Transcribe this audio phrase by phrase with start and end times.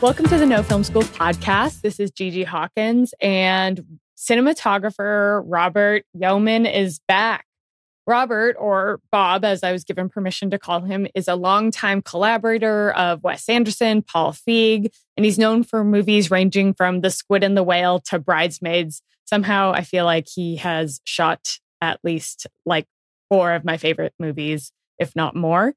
[0.00, 1.80] Welcome to the No Film School podcast.
[1.80, 7.44] This is GG Hawkins, and cinematographer Robert Yeoman is back.
[8.06, 12.92] Robert, or Bob, as I was given permission to call him, is a longtime collaborator
[12.92, 17.56] of Wes Anderson, Paul Feig, and he's known for movies ranging from The Squid and
[17.56, 19.02] the Whale to Bridesmaids.
[19.24, 22.86] Somehow I feel like he has shot at least like
[23.28, 25.74] four of my favorite movies if not more.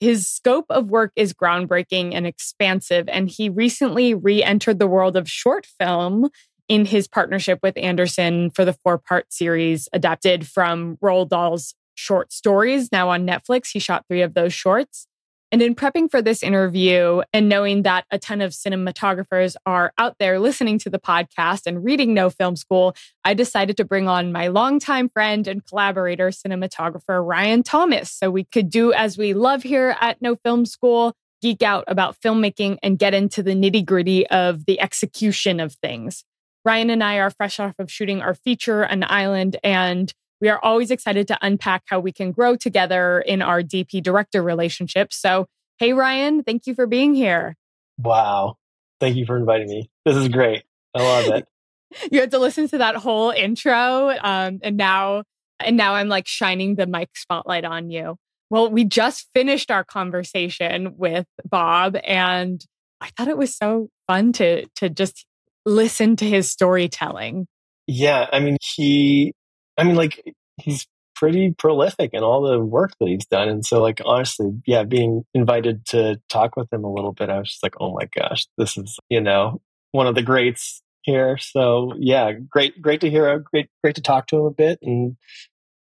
[0.00, 5.16] His scope of work is groundbreaking and expansive, and he recently re entered the world
[5.16, 6.28] of short film
[6.68, 12.32] in his partnership with Anderson for the four part series adapted from Roald Dahl's short
[12.32, 13.70] stories, now on Netflix.
[13.72, 15.06] He shot three of those shorts.
[15.50, 20.16] And in prepping for this interview and knowing that a ton of cinematographers are out
[20.18, 24.30] there listening to the podcast and reading No Film School, I decided to bring on
[24.30, 29.62] my longtime friend and collaborator, cinematographer Ryan Thomas, so we could do as we love
[29.62, 34.26] here at No Film School geek out about filmmaking and get into the nitty gritty
[34.26, 36.24] of the execution of things.
[36.64, 40.60] Ryan and I are fresh off of shooting our feature, An Island, and we are
[40.62, 45.12] always excited to unpack how we can grow together in our DP director relationship.
[45.12, 45.46] So,
[45.78, 47.56] hey, Ryan, thank you for being here.
[47.98, 48.56] Wow.
[49.00, 49.90] Thank you for inviting me.
[50.04, 50.62] This is great.
[50.94, 51.48] I love it.
[52.12, 54.10] you had to listen to that whole intro.
[54.10, 55.24] Um, and now,
[55.60, 58.16] and now I'm like shining the mic spotlight on you.
[58.50, 62.64] Well, we just finished our conversation with Bob and
[63.00, 65.24] I thought it was so fun to to just
[65.64, 67.46] listen to his storytelling.
[67.86, 69.34] Yeah, I mean, he
[69.78, 70.86] I mean, like he's
[71.18, 73.48] pretty prolific in all the work that he's done.
[73.48, 77.38] And so, like, honestly, yeah, being invited to talk with him a little bit, I
[77.38, 79.60] was just like, oh my gosh, this is, you know,
[79.92, 81.36] one of the greats here.
[81.38, 83.28] So, yeah, great, great to hear.
[83.28, 84.78] Uh, great, great to talk to him a bit.
[84.82, 85.16] And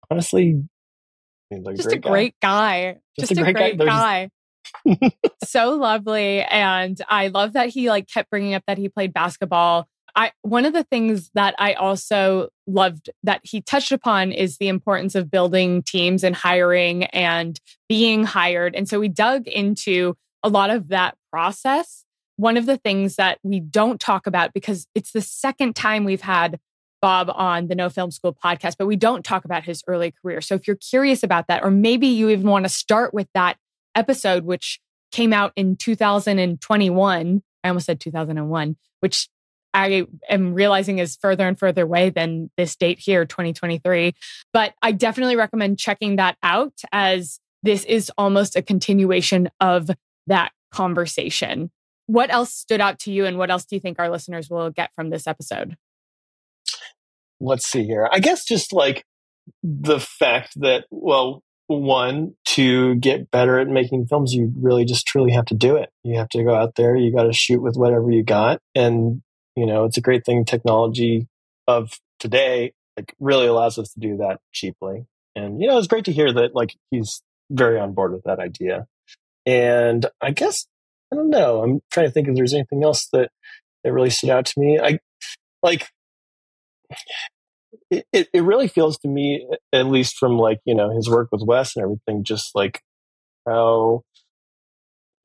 [0.09, 0.63] honestly,
[1.51, 2.93] like just a great guy.
[2.93, 2.99] guy.
[3.19, 4.29] Just, just, a great, great guy.
[4.85, 5.11] guy.
[5.43, 6.41] so lovely.
[6.41, 9.87] And I love that he like kept bringing up that he played basketball
[10.17, 14.67] I one of the things that I also loved that he touched upon is the
[14.67, 17.57] importance of building teams and hiring and
[17.87, 18.75] being hired.
[18.75, 22.03] And so we dug into a lot of that process.
[22.35, 26.21] One of the things that we don't talk about because it's the second time we've
[26.21, 26.59] had
[26.99, 30.41] Bob on the No Film School podcast, but we don't talk about his early career.
[30.41, 33.57] So if you're curious about that, or maybe you even want to start with that
[33.93, 34.79] episode, which
[35.11, 39.29] came out in 2021, I almost said 2001, which
[39.77, 44.15] I am realizing is further and further away than this date here, 2023.
[44.51, 49.91] But I definitely recommend checking that out as this is almost a continuation of
[50.25, 51.69] that conversation.
[52.07, 54.71] What else stood out to you, and what else do you think our listeners will
[54.71, 55.77] get from this episode?
[57.39, 58.09] Let's see here.
[58.11, 59.05] I guess just like
[59.61, 65.33] the fact that, well, one, to get better at making films, you really just truly
[65.33, 65.89] have to do it.
[66.03, 68.59] You have to go out there, you got to shoot with whatever you got.
[68.73, 69.21] And
[69.57, 71.27] you know, it's a great thing technology
[71.67, 75.07] of today like really allows us to do that cheaply.
[75.35, 78.39] And you know, it's great to hear that like he's very on board with that
[78.39, 78.85] idea.
[79.47, 80.67] And I guess
[81.11, 81.63] I don't know.
[81.63, 83.31] I'm trying to think if there's anything else that
[83.83, 84.79] that really stood out to me.
[84.79, 84.99] I
[85.63, 85.89] like
[87.89, 91.41] it, it, really feels to me, at least from like, you know, his work with
[91.41, 92.81] Wes and everything, just like
[93.45, 94.03] how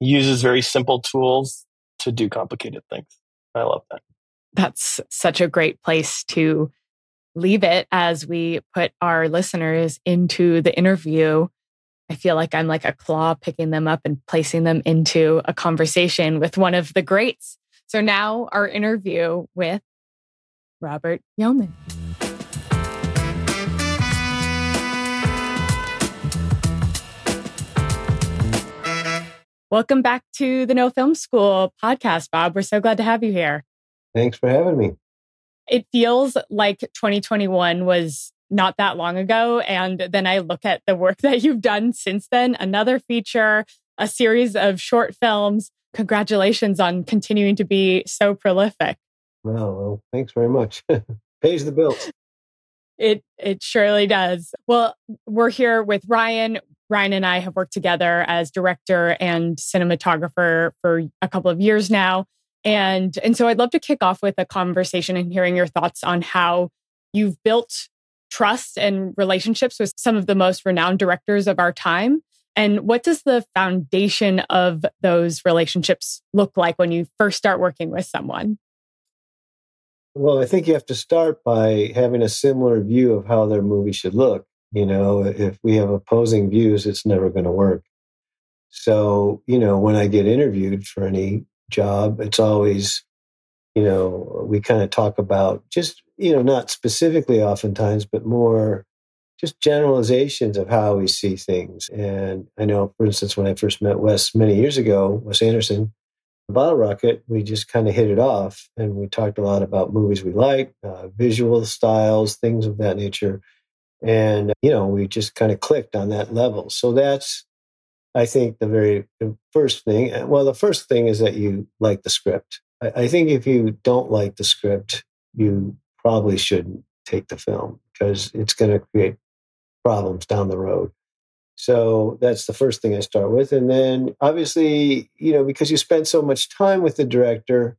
[0.00, 1.66] he uses very simple tools
[2.00, 3.06] to do complicated things.
[3.54, 4.00] I love that
[4.54, 6.70] that's such a great place to
[7.34, 11.48] leave it as we put our listeners into the interview.
[12.10, 15.54] I feel like I'm like a claw picking them up and placing them into a
[15.54, 17.56] conversation with one of the greats.
[17.86, 19.80] So now our interview with
[20.80, 21.72] Robert Yeoman.
[29.70, 32.54] Welcome back to the No Film School podcast, Bob.
[32.54, 33.64] We're so glad to have you here.
[34.14, 34.92] Thanks for having me.
[35.68, 39.60] It feels like 2021 was not that long ago.
[39.60, 43.64] And then I look at the work that you've done since then another feature,
[43.98, 45.70] a series of short films.
[45.94, 48.96] Congratulations on continuing to be so prolific.
[49.44, 50.84] Well, well thanks very much.
[51.42, 52.10] Pays the bills.
[52.98, 54.54] It it surely does.
[54.66, 54.94] Well,
[55.26, 56.60] we're here with Ryan.
[56.88, 61.90] Ryan and I have worked together as director and cinematographer for a couple of years
[61.90, 62.26] now.
[62.64, 66.04] And, and so I'd love to kick off with a conversation and hearing your thoughts
[66.04, 66.70] on how
[67.12, 67.88] you've built
[68.30, 72.22] trust and relationships with some of the most renowned directors of our time.
[72.54, 77.90] And what does the foundation of those relationships look like when you first start working
[77.90, 78.58] with someone?
[80.14, 83.62] Well, I think you have to start by having a similar view of how their
[83.62, 84.46] movie should look.
[84.72, 87.84] You know, if we have opposing views, it's never going to work.
[88.68, 92.20] So, you know, when I get interviewed for any job.
[92.20, 93.04] It's always,
[93.74, 98.84] you know, we kind of talk about just, you know, not specifically oftentimes, but more
[99.40, 101.88] just generalizations of how we see things.
[101.88, 105.92] And I know, for instance, when I first met Wes many years ago, Wes Anderson,
[106.48, 109.92] Bottle Rocket, we just kind of hit it off and we talked a lot about
[109.92, 113.40] movies we like, uh, visual styles, things of that nature.
[114.04, 116.70] And, you know, we just kind of clicked on that level.
[116.70, 117.44] So that's,
[118.14, 119.06] I think, the very
[119.52, 120.12] first thing.
[120.12, 122.60] Uh, well, the first thing is that you like the script.
[122.82, 125.04] I, I think if you don't like the script,
[125.34, 129.16] you probably shouldn't take the film because it's going to create
[129.84, 130.92] problems down the road.
[131.54, 133.52] So that's the first thing I start with.
[133.52, 137.76] And then obviously, you know, because you spend so much time with the director,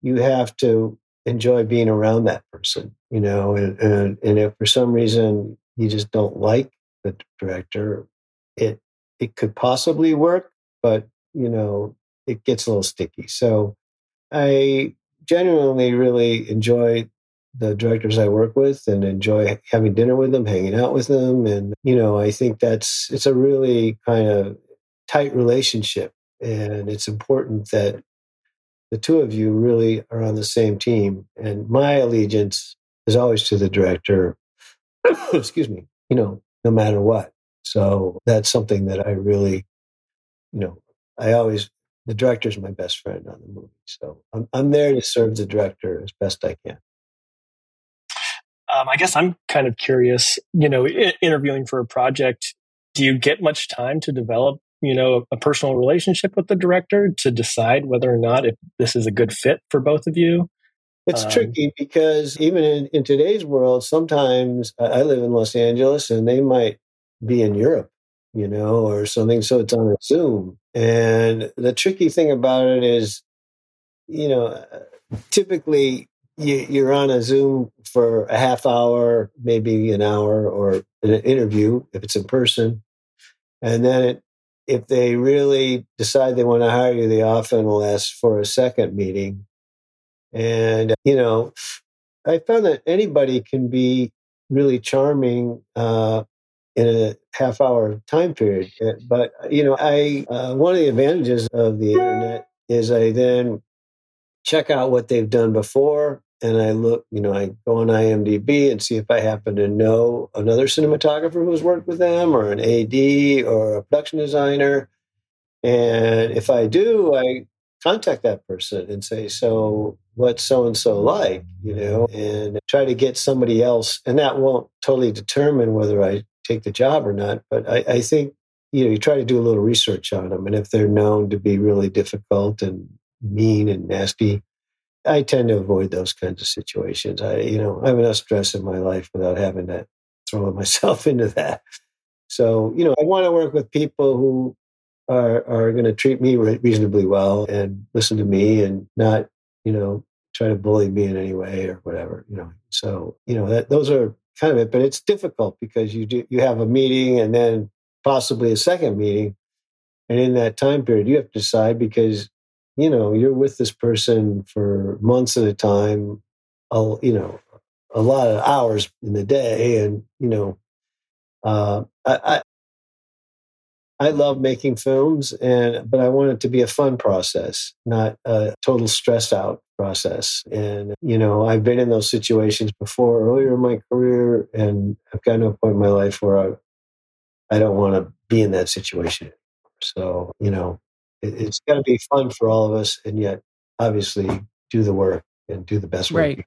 [0.00, 4.66] you have to enjoy being around that person, you know, and, and, and if for
[4.66, 6.70] some reason you just don't like
[7.02, 8.06] the director,
[8.56, 8.80] it,
[9.18, 10.52] it could possibly work,
[10.82, 11.96] but, you know,
[12.26, 13.26] it gets a little sticky.
[13.28, 13.76] So
[14.32, 14.94] I
[15.26, 17.08] genuinely really enjoy
[17.56, 21.46] the directors I work with and enjoy having dinner with them, hanging out with them.
[21.46, 24.58] And, you know, I think that's, it's a really kind of
[25.06, 26.12] tight relationship.
[26.40, 28.02] And it's important that
[28.90, 31.26] the two of you really are on the same team.
[31.36, 32.76] And my allegiance
[33.06, 34.36] is always to the director,
[35.32, 37.33] excuse me, you know, no matter what.
[37.64, 39.66] So that's something that I really,
[40.52, 40.78] you know,
[41.18, 41.70] I always,
[42.06, 43.68] the director's my best friend on the movie.
[43.86, 46.78] So I'm, I'm there to serve the director as best I can.
[48.72, 52.54] Um, I guess I'm kind of curious, you know, I- interviewing for a project,
[52.94, 57.10] do you get much time to develop, you know, a personal relationship with the director
[57.18, 60.48] to decide whether or not if this is a good fit for both of you?
[61.06, 66.10] It's um, tricky because even in, in today's world, sometimes I live in Los Angeles
[66.10, 66.78] and they might
[67.26, 67.90] be in Europe,
[68.32, 69.42] you know, or something.
[69.42, 70.58] So it's on a Zoom.
[70.74, 73.22] And the tricky thing about it is,
[74.06, 74.64] you know,
[75.30, 81.14] typically you, are on a Zoom for a half hour, maybe an hour, or an
[81.20, 82.82] interview if it's in person.
[83.62, 84.22] And then it,
[84.66, 88.46] if they really decide they want to hire you, they often will ask for a
[88.46, 89.46] second meeting.
[90.32, 91.52] And, you know,
[92.26, 94.12] I found that anybody can be
[94.50, 96.24] really charming uh,
[96.76, 98.70] in a half hour time period.
[98.80, 103.12] Uh, but, you know, I, uh, one of the advantages of the internet is I
[103.12, 103.62] then
[104.44, 108.70] check out what they've done before and I look, you know, I go on IMDb
[108.70, 112.60] and see if I happen to know another cinematographer who's worked with them or an
[112.60, 114.90] AD or a production designer.
[115.62, 117.46] And if I do, I
[117.82, 122.84] contact that person and say, so what's so and so like, you know, and try
[122.84, 124.00] to get somebody else.
[124.04, 127.42] And that won't totally determine whether I take the job or not.
[127.50, 128.34] But I, I think,
[128.72, 130.46] you know, you try to do a little research on them.
[130.46, 132.88] And if they're known to be really difficult and
[133.22, 134.42] mean and nasty,
[135.06, 137.20] I tend to avoid those kinds of situations.
[137.20, 139.86] I, you know, I have enough stress in my life without having to
[140.28, 141.62] throw myself into that.
[142.28, 144.56] So, you know, I want to work with people who
[145.08, 149.28] are are going to treat me reasonably well and listen to me and not,
[149.64, 150.04] you know,
[150.34, 152.24] try to bully me in any way or whatever.
[152.28, 154.70] You know, so you know that those are kind of it.
[154.72, 157.70] But it's difficult because you do you have a meeting and then
[158.04, 159.36] possibly a second meeting,
[160.08, 162.30] and in that time period, you have to decide because
[162.76, 166.22] you know you're with this person for months at a time
[167.02, 167.40] you know
[167.94, 170.58] a lot of hours in the day and you know
[171.44, 172.42] uh, I, I
[174.00, 178.16] I love making films and but I want it to be a fun process, not
[178.24, 180.42] a total stress out process.
[180.50, 185.22] And you know, I've been in those situations before earlier in my career and I've
[185.22, 186.52] gotten to a point in my life where I
[187.50, 189.32] I don't want to be in that situation.
[189.82, 190.80] So, you know,
[191.22, 193.42] it, has got to be fun for all of us, and yet
[193.78, 196.20] obviously do the work and do the best work.
[196.20, 196.44] Right.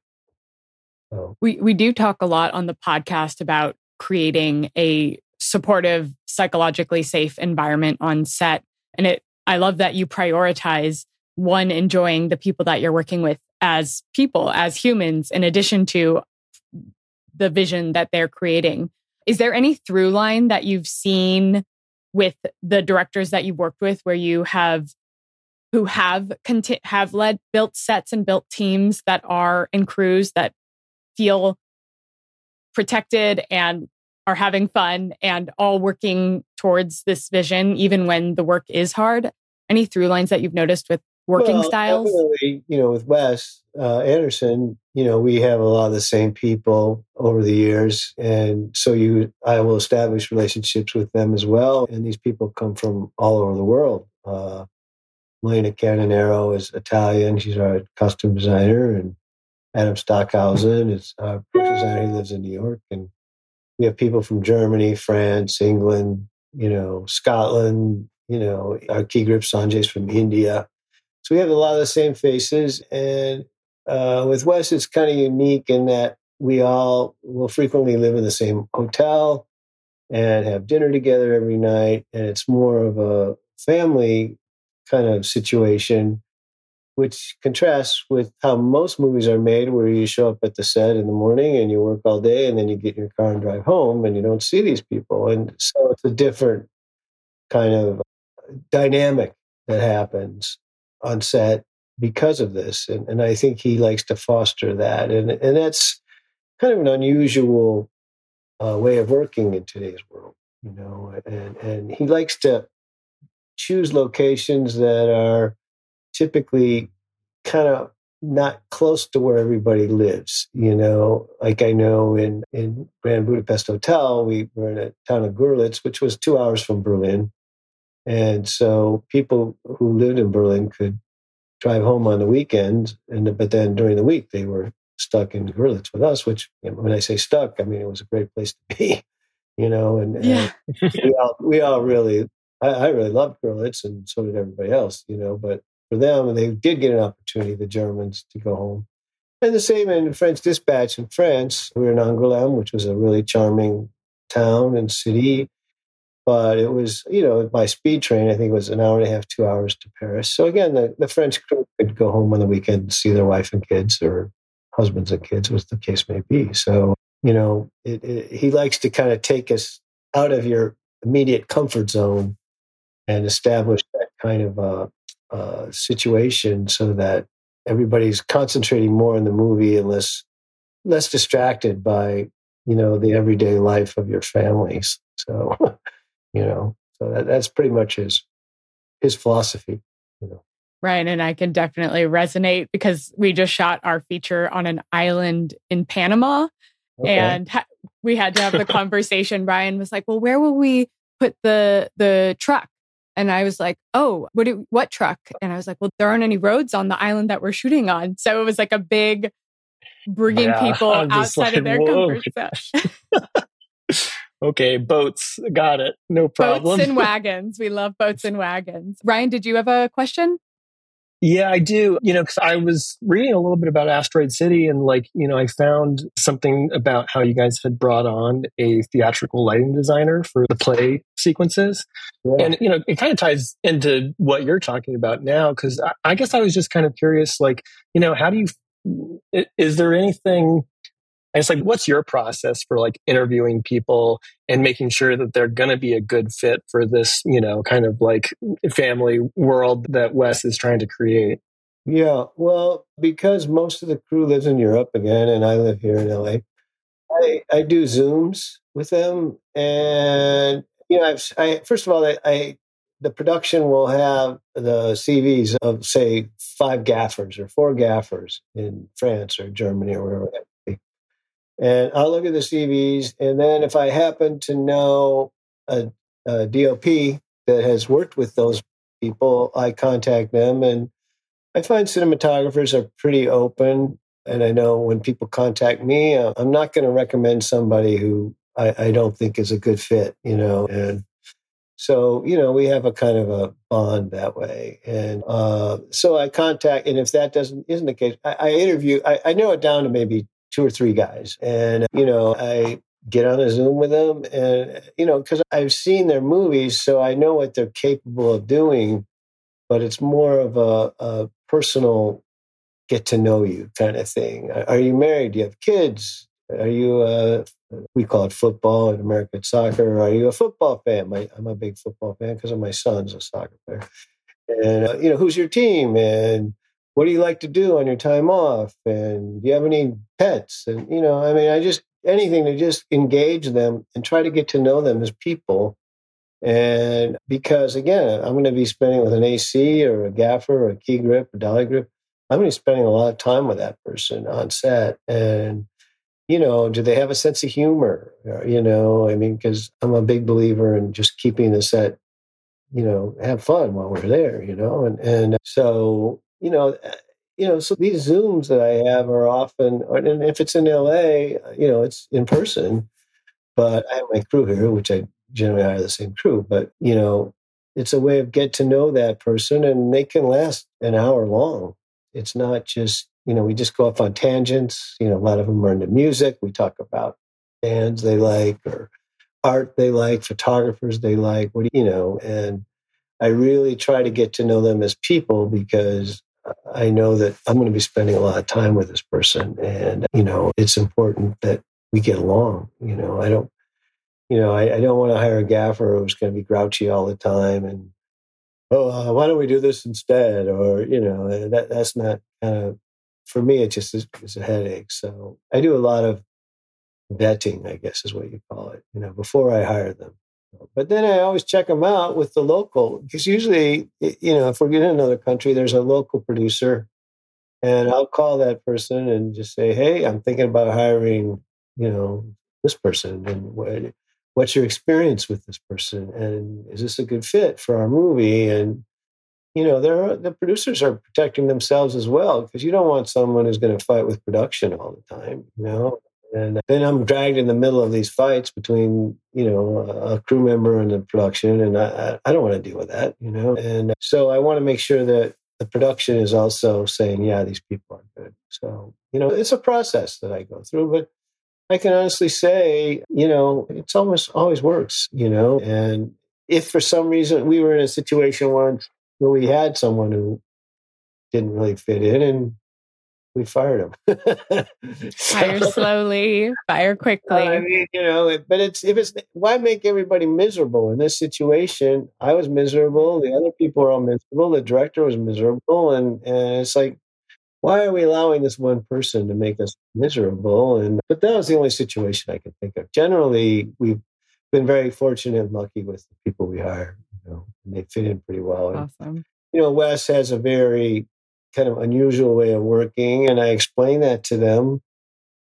[1.12, 1.38] So.
[1.42, 7.40] We we do talk a lot on the podcast about creating a supportive, psychologically safe
[7.40, 8.64] environment on set,
[8.98, 9.24] and it.
[9.46, 11.06] I love that you prioritize
[11.38, 16.22] one enjoying the people that you're working with as people, as humans, in addition to
[17.36, 18.90] the vision that they're creating.
[19.28, 21.64] Is there any through line that you've seen
[22.12, 24.88] with the directors that you've worked with where you have
[25.74, 30.54] who have conti- have led built sets and built teams that are in crews that
[31.16, 31.58] feel
[32.74, 33.88] protected and
[34.26, 39.30] are having fun and all working towards this vision even when the work is hard
[39.70, 42.10] any through lines that you've noticed with working well, styles
[42.42, 46.32] you know with wes uh, anderson you know we have a lot of the same
[46.32, 51.86] people over the years and so you i will establish relationships with them as well
[51.92, 54.66] and these people come from all over the world uh,
[55.44, 57.38] Milena Canonero is Italian.
[57.38, 58.96] She's our costume designer.
[58.96, 59.16] And
[59.76, 62.08] Adam Stockhausen is our designer.
[62.08, 62.82] He lives in New York.
[62.90, 63.10] And
[63.78, 69.42] we have people from Germany, France, England, you know, Scotland, you know, our key grip
[69.42, 70.68] Sanjay's from India.
[71.28, 72.82] So we have a lot of the same faces.
[72.90, 73.44] And
[73.86, 78.24] uh, with Wes, it's kind of unique in that we all will frequently live in
[78.24, 79.46] the same hotel
[80.10, 82.06] and have dinner together every night.
[82.14, 84.38] And it's more of a family
[84.90, 86.24] kind of situation,
[86.96, 90.96] which contrasts with how most movies are made, where you show up at the set
[90.96, 93.34] in the morning and you work all day and then you get in your car
[93.34, 95.28] and drive home and you don't see these people.
[95.28, 96.70] And so it's a different
[97.50, 98.02] kind of
[98.72, 99.34] dynamic
[99.68, 100.58] that happens
[101.04, 101.64] on set
[102.00, 102.88] because of this.
[102.90, 105.12] And, and I think he likes to foster that.
[105.12, 106.02] And, and that's
[106.60, 107.90] kind of an unusual
[108.64, 112.68] uh, way of working in today's world, you know, and, and he likes to
[113.58, 115.56] choose locations that are
[116.14, 116.90] typically
[117.44, 120.48] kind of not close to where everybody lives.
[120.54, 125.24] You know, like I know in, in Grand Budapest Hotel, we were in a town
[125.24, 127.32] of Görlitz, which was two hours from Berlin.
[128.08, 130.98] And so people who lived in Berlin could
[131.60, 135.50] drive home on the weekends, and but then during the week they were stuck in
[135.50, 136.26] Görlitz with us.
[136.26, 138.78] Which you know, when I say stuck, I mean it was a great place to
[138.78, 139.04] be.
[139.60, 140.52] You know, and, yeah.
[140.84, 142.30] and we all we all really
[142.62, 145.04] I, I really loved Görlitz, and so did everybody else.
[145.08, 148.88] You know, but for them, they did get an opportunity, the Germans, to go home.
[149.42, 151.72] And the same in French Dispatch in France.
[151.76, 153.90] We were in Angoulême, which was a really charming
[154.30, 155.50] town and city
[156.28, 159.08] but it was, you know, by speed train, I think it was an hour and
[159.08, 160.30] a half, two hours to Paris.
[160.30, 163.24] So again, the, the French crew could go home on the weekend and see their
[163.24, 164.30] wife and kids or
[164.76, 166.52] husbands and kids, as the case may be.
[166.52, 169.80] So, you know, it, it, he likes to kind of take us
[170.14, 172.36] out of your immediate comfort zone
[173.08, 174.88] and establish that kind of uh,
[175.32, 177.26] uh, situation so that
[177.66, 180.26] everybody's concentrating more on the movie and less
[180.84, 182.28] less distracted by
[182.66, 185.00] you know the everyday life of your families.
[185.16, 185.56] So
[186.34, 188.24] you know so that, that's pretty much his
[189.02, 189.82] his philosophy
[190.22, 190.44] you know
[190.82, 195.54] right and i can definitely resonate because we just shot our feature on an island
[195.70, 196.48] in panama
[197.00, 197.18] okay.
[197.18, 197.66] and ha-
[198.04, 200.88] we had to have the conversation brian was like well where will we
[201.20, 202.70] put the the truck
[203.18, 206.08] and I was like, "Oh, what do, what truck?" And I was like, "Well, there
[206.08, 208.78] aren't any roads on the island that we're shooting on." So it was like a
[208.78, 209.32] big
[210.08, 213.30] bringing yeah, people outside like, of their comfort zone.
[214.42, 215.40] okay, boats.
[215.54, 215.96] Got it.
[216.10, 216.78] No problem.
[216.78, 217.58] Boats and wagons.
[217.60, 219.00] We love boats and wagons.
[219.04, 220.38] Ryan, did you have a question?
[221.20, 221.98] Yeah, I do.
[222.04, 225.28] You know, because I was reading a little bit about Asteroid City and, like, you
[225.28, 230.24] know, I found something about how you guys had brought on a theatrical lighting designer
[230.24, 231.88] for the play sequences.
[232.24, 232.46] Yeah.
[232.46, 235.94] And, you know, it kind of ties into what you're talking about now, because I,
[236.04, 237.66] I guess I was just kind of curious, like,
[237.96, 239.20] you know, how do you,
[239.58, 240.66] is there anything
[241.38, 245.48] and it's like, what's your process for like interviewing people and making sure that they're
[245.48, 248.34] going to be a good fit for this, you know, kind of like
[248.74, 251.38] family world that Wes is trying to create?
[251.86, 255.98] Yeah, well, because most of the crew lives in Europe again, and I live here
[256.00, 256.38] in LA,
[257.12, 259.38] I, I do Zooms with them.
[259.54, 262.58] And, you know, I've, I, first of all, I, I
[263.00, 269.40] the production will have the CVs of, say, five gaffers or four gaffers in France
[269.40, 270.32] or Germany or wherever
[271.60, 273.14] and I'll look at the CVs.
[273.20, 275.32] And then if I happen to know
[275.68, 275.92] a,
[276.26, 276.84] a DOP
[277.48, 278.62] that has worked with those
[279.02, 280.64] people, I contact them.
[280.64, 280.90] And
[281.56, 284.00] I find cinematographers are pretty open.
[284.26, 288.36] And I know when people contact me, uh, I'm not going to recommend somebody who
[288.58, 290.68] I, I, don't think is a good fit, you know.
[290.68, 291.06] And
[291.78, 294.82] so, you know, we have a kind of a bond that way.
[294.86, 299.00] And uh, so I contact, and if that doesn't isn't the case, I, I interview.
[299.06, 301.38] I, I narrow it down to maybe two or three guys.
[301.40, 305.72] And, you know, I get on a Zoom with them and, you know, because I've
[305.72, 309.06] seen their movies, so I know what they're capable of doing,
[309.70, 312.24] but it's more of a, a personal
[312.90, 314.50] get to know you kind of thing.
[314.52, 315.34] Are you married?
[315.34, 316.28] Do you have kids?
[316.50, 317.46] Are you, uh,
[317.94, 320.00] we call it football in American soccer.
[320.00, 321.10] Are you a football fan?
[321.10, 323.88] My, I'm a big football fan because my son's a soccer player.
[324.48, 325.96] And, uh, you know, who's your team?
[325.96, 326.56] And,
[326.98, 328.74] what do you like to do on your time off?
[328.84, 330.64] And do you have any pets?
[330.66, 334.32] And, you know, I mean, I just, anything to just engage them and try to
[334.32, 335.78] get to know them as people.
[336.42, 340.72] And because again, I'm going to be spending with an AC or a gaffer or
[340.72, 341.88] a key grip or dolly grip.
[342.32, 344.98] I'm going to be spending a lot of time with that person on set.
[345.08, 345.68] And,
[346.28, 348.12] you know, do they have a sense of humor?
[348.28, 352.00] Uh, you know, I mean, because I'm a big believer in just keeping the set
[352.74, 356.92] you know, have fun while we're there, you know, and and so you know, uh,
[357.38, 361.38] you know, so these Zooms that I have are often, and if it's in LA,
[361.38, 362.90] uh, you know, it's in person.
[363.56, 366.46] But I have my crew here, which I generally hire the same crew.
[366.48, 367.34] But you know,
[367.76, 371.26] it's a way of get to know that person, and they can last an hour
[371.26, 371.76] long.
[372.14, 374.96] It's not just you know we just go off on tangents.
[375.00, 376.38] You know, a lot of them are into music.
[376.42, 377.18] We talk about
[377.62, 378.90] bands they like or
[379.44, 381.52] art they like, photographers they like.
[381.54, 382.20] What do you know?
[382.24, 382.66] And
[383.22, 386.22] I really try to get to know them as people because
[386.74, 389.58] I know that I'm going to be spending a lot of time with this person.
[389.60, 391.62] And, you know, it's important that
[391.92, 392.70] we get along.
[392.80, 393.50] You know, I don't,
[394.30, 396.90] you know, I, I don't want to hire a gaffer who's going to be grouchy
[396.90, 397.92] all the time and,
[398.72, 400.48] oh, uh, why don't we do this instead?
[400.48, 402.80] Or, you know, that, that's not kind of,
[403.26, 404.92] for me, it just is, is a headache.
[404.92, 406.24] So I do a lot of
[407.12, 410.14] vetting, I guess is what you call it, you know, before I hire them.
[410.76, 414.62] But then I always check them out with the local because usually, you know, if
[414.62, 416.88] we're getting in another country, there's a local producer,
[417.62, 421.44] and I'll call that person and just say, "Hey, I'm thinking about hiring,
[421.78, 422.26] you know,
[422.64, 423.94] this person, and what,
[424.36, 428.50] what's your experience with this person, and is this a good fit for our movie?"
[428.50, 428.84] And
[429.56, 433.46] you know, there the producers are protecting themselves as well because you don't want someone
[433.46, 435.46] who's going to fight with production all the time.
[435.58, 436.00] You know,
[436.34, 440.46] and then I'm dragged in the middle of these fights between, you know, a crew
[440.46, 441.62] member and the production.
[441.62, 443.56] And I, I don't want to deal with that, you know.
[443.56, 447.62] And so I want to make sure that the production is also saying, yeah, these
[447.62, 448.36] people are good.
[448.50, 451.10] So, you know, it's a process that I go through, but
[451.70, 455.60] I can honestly say, you know, it's almost always works, you know.
[455.60, 456.14] And
[456.48, 460.42] if for some reason we were in a situation once where we had someone who
[461.32, 462.56] didn't really fit in and
[463.38, 464.16] we fired him.
[465.16, 467.38] fire slowly, fire quickly.
[467.38, 472.10] I mean, you know, but it's if it's why make everybody miserable in this situation?
[472.20, 473.22] I was miserable.
[473.22, 474.50] The other people were all miserable.
[474.50, 476.98] The director was miserable, and and it's like,
[477.62, 480.78] why are we allowing this one person to make us miserable?
[480.82, 482.92] And but that was the only situation I could think of.
[482.92, 484.02] Generally, we've
[484.52, 486.98] been very fortunate and lucky with the people we hire.
[487.24, 488.70] You know, and they fit in pretty well.
[488.70, 488.90] Awesome.
[489.00, 491.08] And, you know, Wes has a very
[491.58, 493.28] kind of unusual way of working.
[493.28, 494.82] And I explain that to them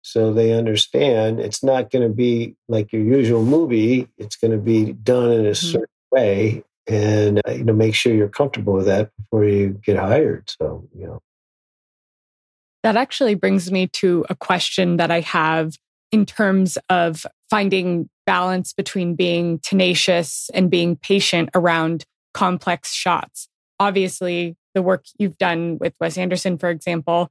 [0.01, 4.07] so they understand it's not going to be like your usual movie.
[4.17, 5.71] It's going to be done in a mm-hmm.
[5.71, 6.63] certain way.
[6.87, 10.49] And, uh, you know, make sure you're comfortable with that before you get hired.
[10.49, 11.21] So, you know.
[12.81, 15.75] That actually brings me to a question that I have
[16.11, 23.47] in terms of finding balance between being tenacious and being patient around complex shots.
[23.79, 27.29] Obviously, the work you've done with Wes Anderson, for example,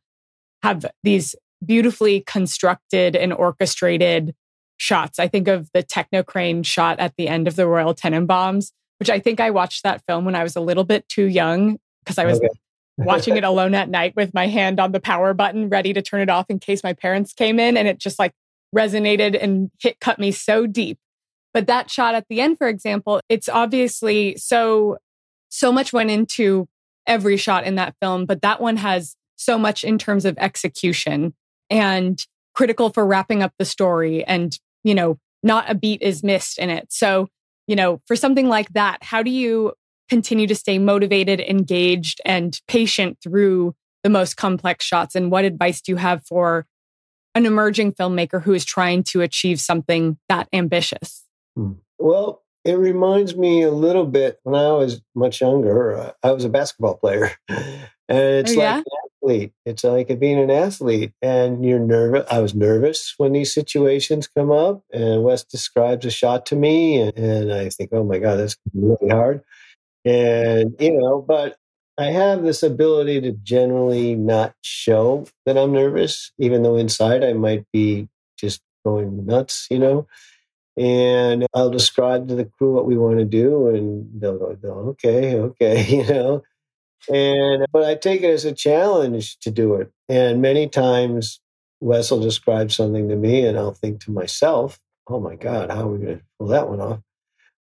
[0.62, 4.34] have these beautifully constructed and orchestrated
[4.76, 5.18] shots.
[5.18, 9.10] I think of the techno crane shot at the end of the Royal Tenenbaums, which
[9.10, 12.18] I think I watched that film when I was a little bit too young because
[12.18, 12.48] I was okay.
[12.98, 16.20] watching it alone at night with my hand on the power button, ready to turn
[16.20, 17.76] it off in case my parents came in.
[17.76, 18.32] And it just like
[18.74, 20.98] resonated and hit cut me so deep.
[21.54, 24.98] But that shot at the end, for example, it's obviously so,
[25.48, 26.68] so much went into
[27.08, 31.34] every shot in that film, but that one has so much in terms of execution
[31.70, 34.24] and critical for wrapping up the story.
[34.24, 36.92] And, you know, not a beat is missed in it.
[36.92, 37.28] So,
[37.66, 39.72] you know, for something like that, how do you
[40.08, 45.14] continue to stay motivated, engaged, and patient through the most complex shots?
[45.14, 46.66] And what advice do you have for
[47.34, 51.24] an emerging filmmaker who is trying to achieve something that ambitious?
[51.56, 51.72] Hmm.
[51.98, 55.96] Well, it reminds me a little bit when I was much younger.
[55.96, 58.84] Uh, I was a basketball player, and it's oh, like an
[59.22, 59.52] athlete.
[59.64, 62.26] It's like being an athlete, and you're nervous.
[62.30, 67.00] I was nervous when these situations come up, and Wes describes a shot to me,
[67.00, 69.42] and, and I think, "Oh my god, that's really hard."
[70.04, 71.56] And you know, but
[71.96, 77.32] I have this ability to generally not show that I'm nervous, even though inside I
[77.32, 80.06] might be just going nuts, you know
[80.78, 85.36] and I'll describe to the crew what we want to do, and they'll go, "Okay,
[85.36, 86.42] okay," you know.
[87.12, 89.90] And but I take it as a challenge to do it.
[90.08, 91.40] And many times,
[91.80, 95.82] Wes will describe something to me, and I'll think to myself, "Oh my God, how
[95.82, 97.00] are we going to pull that one off?"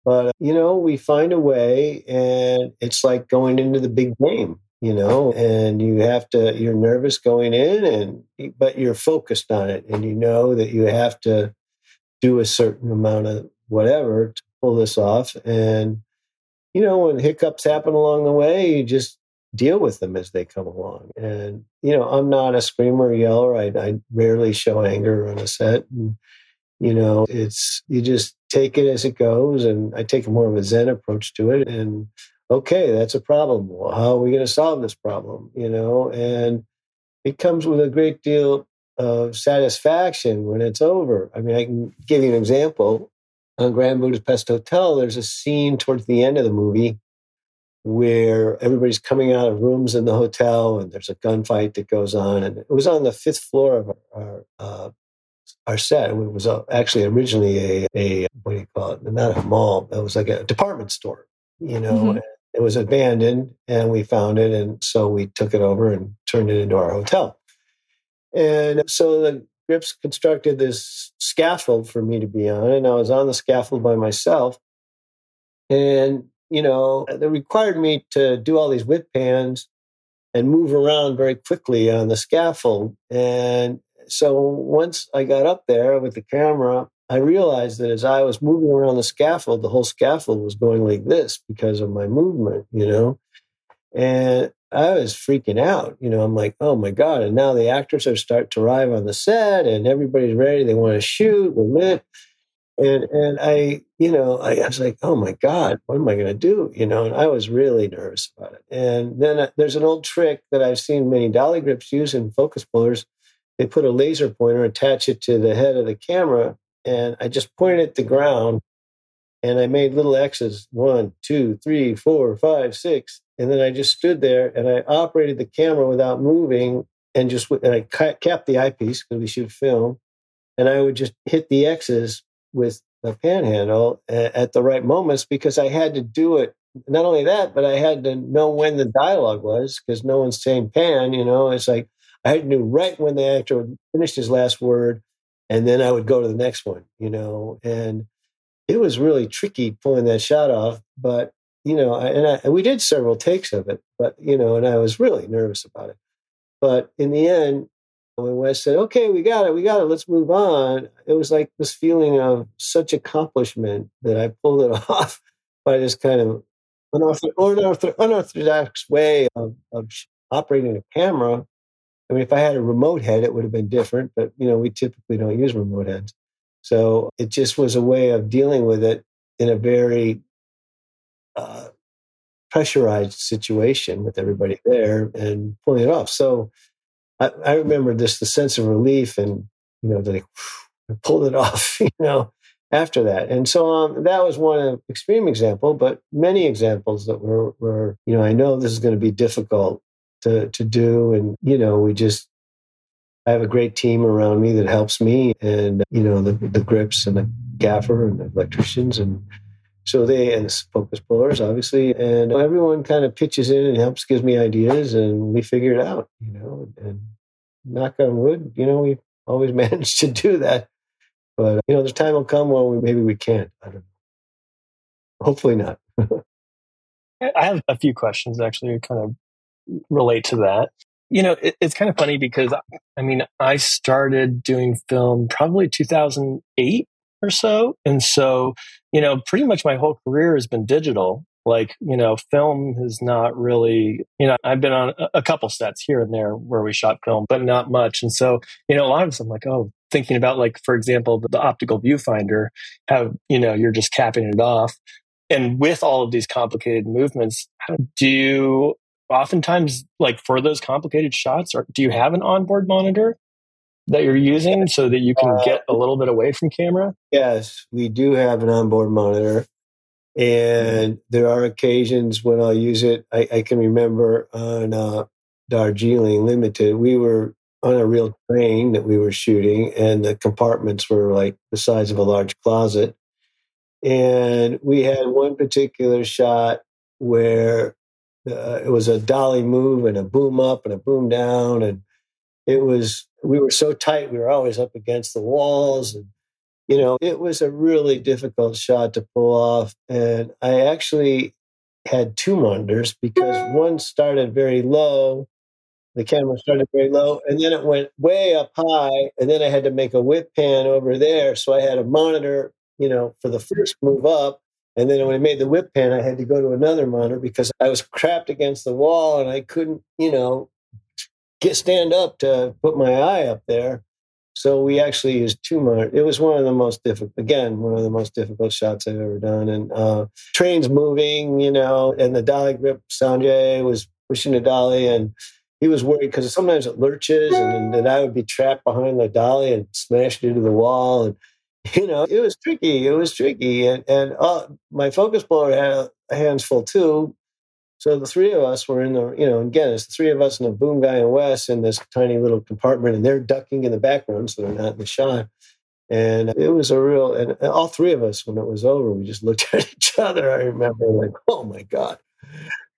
[0.06, 4.14] But uh, you know, we find a way, and it's like going into the big
[4.18, 8.24] game you know and you have to you're nervous going in and
[8.58, 11.54] but you're focused on it and you know that you have to
[12.22, 15.36] do a certain amount of whatever to pull this off.
[15.44, 16.02] And,
[16.74, 19.18] you know, when hiccups happen along the way, you just
[19.54, 21.12] deal with them as they come along.
[21.18, 23.56] And, you know, I'm not a screamer or yeller.
[23.56, 25.86] I, I rarely show anger on a set.
[25.92, 26.16] And,
[26.80, 29.66] You know, it's, you just take it as it goes.
[29.66, 31.68] And I take a more of a Zen approach to it.
[31.68, 32.08] And
[32.50, 33.68] okay, that's a problem.
[33.70, 35.52] Well, how are we going to solve this problem?
[35.54, 36.64] You know, and
[37.24, 41.32] it comes with a great deal of satisfaction when it's over.
[41.36, 43.12] I mean, I can give you an example.
[43.58, 47.00] On Grand Budapest Hotel, there's a scene towards the end of the movie
[47.84, 52.14] where everybody's coming out of rooms in the hotel and there's a gunfight that goes
[52.14, 52.44] on.
[52.44, 54.90] And it was on the fifth floor of our, uh,
[55.68, 56.12] our set.
[56.12, 59.04] It was uh, actually originally a, a, what do you call it?
[59.04, 59.90] Not a mall.
[59.92, 61.28] It was like a department store,
[61.60, 61.94] you know.
[61.94, 62.18] Mm-hmm.
[62.54, 64.52] It was abandoned and we found it.
[64.52, 67.40] And so we took it over and turned it into our hotel.
[68.36, 72.72] And so the Grips constructed this scaffold for me to be on.
[72.72, 74.58] And I was on the scaffold by myself.
[75.70, 79.70] And you know, they required me to do all these whip pans
[80.34, 82.96] and move around very quickly on the scaffold.
[83.10, 88.24] And so once I got up there with the camera, I realized that as I
[88.24, 92.08] was moving around the scaffold, the whole scaffold was going like this because of my
[92.08, 93.20] movement, you know.
[93.96, 95.98] And I was freaking out.
[96.00, 97.22] You know, I'm like, oh my God.
[97.22, 100.64] And now the actors are starting to arrive on the set and everybody's ready.
[100.64, 101.54] They want to shoot.
[101.56, 102.02] We're
[102.78, 106.16] and and I, you know, I, I was like, oh my god, what am I
[106.16, 106.72] going to do?
[106.74, 108.64] You know, and I was really nervous about it.
[108.72, 112.32] And then uh, there's an old trick that I've seen many dolly grips use in
[112.32, 113.06] focus pullers.
[113.58, 117.28] They put a laser pointer, attach it to the head of the camera, and I
[117.28, 118.62] just pointed at the ground,
[119.44, 123.98] and I made little X's one, two, three, four, five, six, and then I just
[123.98, 128.60] stood there and I operated the camera without moving, and just and I capped the
[128.60, 130.00] eyepiece because we shoot film,
[130.60, 132.24] and I would just hit the X's
[132.54, 136.54] with the panhandle at the right moments because I had to do it.
[136.88, 140.42] Not only that, but I had to know when the dialogue was because no one's
[140.42, 141.12] saying pan.
[141.12, 141.90] You know, it's like
[142.24, 145.02] I had to know right when the actor finished his last word,
[145.50, 146.86] and then I would go to the next one.
[147.00, 148.06] You know, and
[148.68, 150.80] it was really tricky pulling that shot off.
[150.96, 153.82] But you know, and, I, and we did several takes of it.
[154.00, 155.98] But you know, and I was really nervous about it.
[156.60, 157.68] But in the end,
[158.16, 161.32] when Wes said, okay, we got it, we got it, let's move on, it was
[161.32, 165.22] like this feeling of such accomplishment that I pulled it off
[165.66, 166.44] by this kind of
[166.94, 169.90] unorthodox, unorthodox way of, of
[170.30, 171.46] operating a camera.
[172.10, 174.48] I mean, if I had a remote head, it would have been different, but you
[174.48, 176.14] know, we typically don't use remote heads.
[176.62, 179.04] So it just was a way of dealing with it
[179.40, 180.22] in a very
[181.36, 181.70] uh,
[182.52, 186.10] pressurized situation with everybody there and pulling it off.
[186.10, 186.52] So
[187.20, 189.48] I, I remember this the sense of relief and
[189.82, 190.24] you know the
[190.92, 192.34] I pulled it off you know
[192.72, 197.54] after that and so um, that was one extreme example but many examples that were
[197.60, 199.82] were you know I know this is going to be difficult
[200.22, 202.28] to to do and you know we just
[203.26, 206.64] I have a great team around me that helps me and you know the the
[206.64, 209.24] grips and the gaffer and the electricians and
[209.84, 214.24] so they and focus pullers, obviously, and everyone kind of pitches in and helps, gives
[214.24, 216.10] me ideas, and we figure it out.
[216.20, 217.02] You know, and
[217.66, 220.68] knock on wood, you know, we always manage to do that.
[221.38, 223.50] But you know, the time will come when we, maybe we can't.
[223.62, 223.82] I don't know.
[225.22, 225.80] Hopefully not.
[226.00, 229.16] I have a few questions actually, kind of
[229.90, 230.70] relate to that.
[231.10, 232.54] You know, it, it's kind of funny because
[232.98, 236.88] I mean, I started doing film probably 2008
[237.22, 237.76] or so.
[237.86, 238.54] And so,
[238.92, 241.24] you know, pretty much my whole career has been digital.
[241.46, 245.82] Like, you know, film has not really, you know, I've been on a couple sets
[245.82, 248.04] here and there where we shot film, but not much.
[248.04, 251.20] And so, you know, a lot of them like, oh, thinking about like, for example,
[251.20, 252.48] the, the optical viewfinder,
[252.88, 254.78] how, you know, you're just capping it off.
[255.32, 257.48] And with all of these complicated movements,
[257.98, 258.76] do you
[259.10, 263.18] oftentimes like for those complicated shots, or do you have an onboard monitor?
[263.88, 266.96] That you're using so that you can uh, get a little bit away from camera?
[267.12, 269.46] Yes, we do have an onboard monitor.
[270.18, 273.06] And there are occasions when I'll use it.
[273.12, 275.06] I, I can remember on uh,
[275.50, 280.90] Darjeeling Limited, we were on a real train that we were shooting, and the compartments
[280.90, 282.96] were like the size of a large closet.
[283.84, 286.62] And we had one particular shot
[287.00, 287.76] where
[288.30, 291.64] uh, it was a dolly move and a boom up and a boom down.
[291.64, 291.82] And
[292.46, 296.06] it was we were so tight we were always up against the walls and
[296.68, 301.34] you know it was a really difficult shot to pull off and i actually
[301.88, 305.28] had two monitors because one started very low
[305.96, 309.48] the camera started very low and then it went way up high and then i
[309.48, 313.14] had to make a whip pan over there so i had a monitor you know
[313.22, 314.42] for the first move up
[314.76, 317.20] and then when i made the whip pan i had to go to another monitor
[317.20, 320.50] because i was trapped against the wall and i couldn't you know
[321.42, 323.84] get stand up to put my eye up there.
[324.34, 325.92] So we actually used two monitors.
[325.94, 328.96] It was one of the most difficult, again, one of the most difficult shots I've
[328.96, 329.50] ever done.
[329.50, 334.88] And uh, trains moving, you know, and the dolly grip, Sanjay was pushing the dolly
[334.88, 335.14] and
[335.60, 339.08] he was worried because sometimes it lurches and then I would be trapped behind the
[339.08, 341.06] dolly and smashed into the wall.
[341.06, 341.16] And,
[341.76, 342.88] you know, it was tricky.
[342.88, 343.68] It was tricky.
[343.68, 347.16] And, and uh, my focus puller had hands full too.
[347.82, 350.22] So the three of us were in the, you know, again, it's the three of
[350.22, 353.64] us and the boom guy and Wes in this tiny little compartment, and they're ducking
[353.64, 355.30] in the background, so they're not in the shot.
[355.90, 359.04] And it was a real, and all three of us, when it was over, we
[359.04, 360.30] just looked at each other.
[360.30, 361.98] I remember, like, oh my God,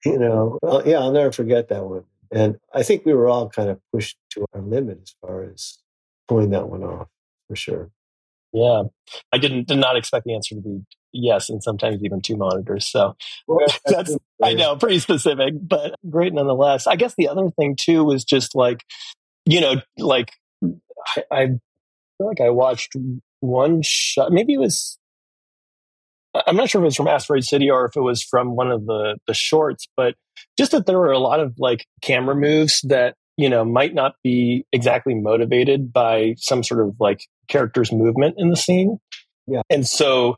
[0.05, 2.05] you know, yeah, I'll never forget that one.
[2.31, 5.79] And I think we were all kind of pushed to our limit as far as
[6.29, 7.09] pulling that one off,
[7.49, 7.91] for sure.
[8.53, 8.83] Yeah,
[9.33, 10.79] I didn't did not expect the answer to be
[11.13, 12.85] yes, and sometimes even two monitors.
[12.87, 13.15] So
[13.47, 16.87] Well, that's I know pretty specific, but great nonetheless.
[16.87, 18.83] I guess the other thing too was just like
[19.45, 21.45] you know like I, I
[22.17, 22.95] feel like I watched
[23.39, 24.31] one shot.
[24.31, 24.97] Maybe it was.
[26.47, 28.71] I'm not sure if it was from Asteroid City or if it was from one
[28.71, 30.15] of the the shorts, but
[30.57, 34.15] just that there were a lot of like camera moves that you know might not
[34.23, 38.99] be exactly motivated by some sort of like character's movement in the scene.
[39.47, 39.61] Yeah.
[39.69, 40.37] And so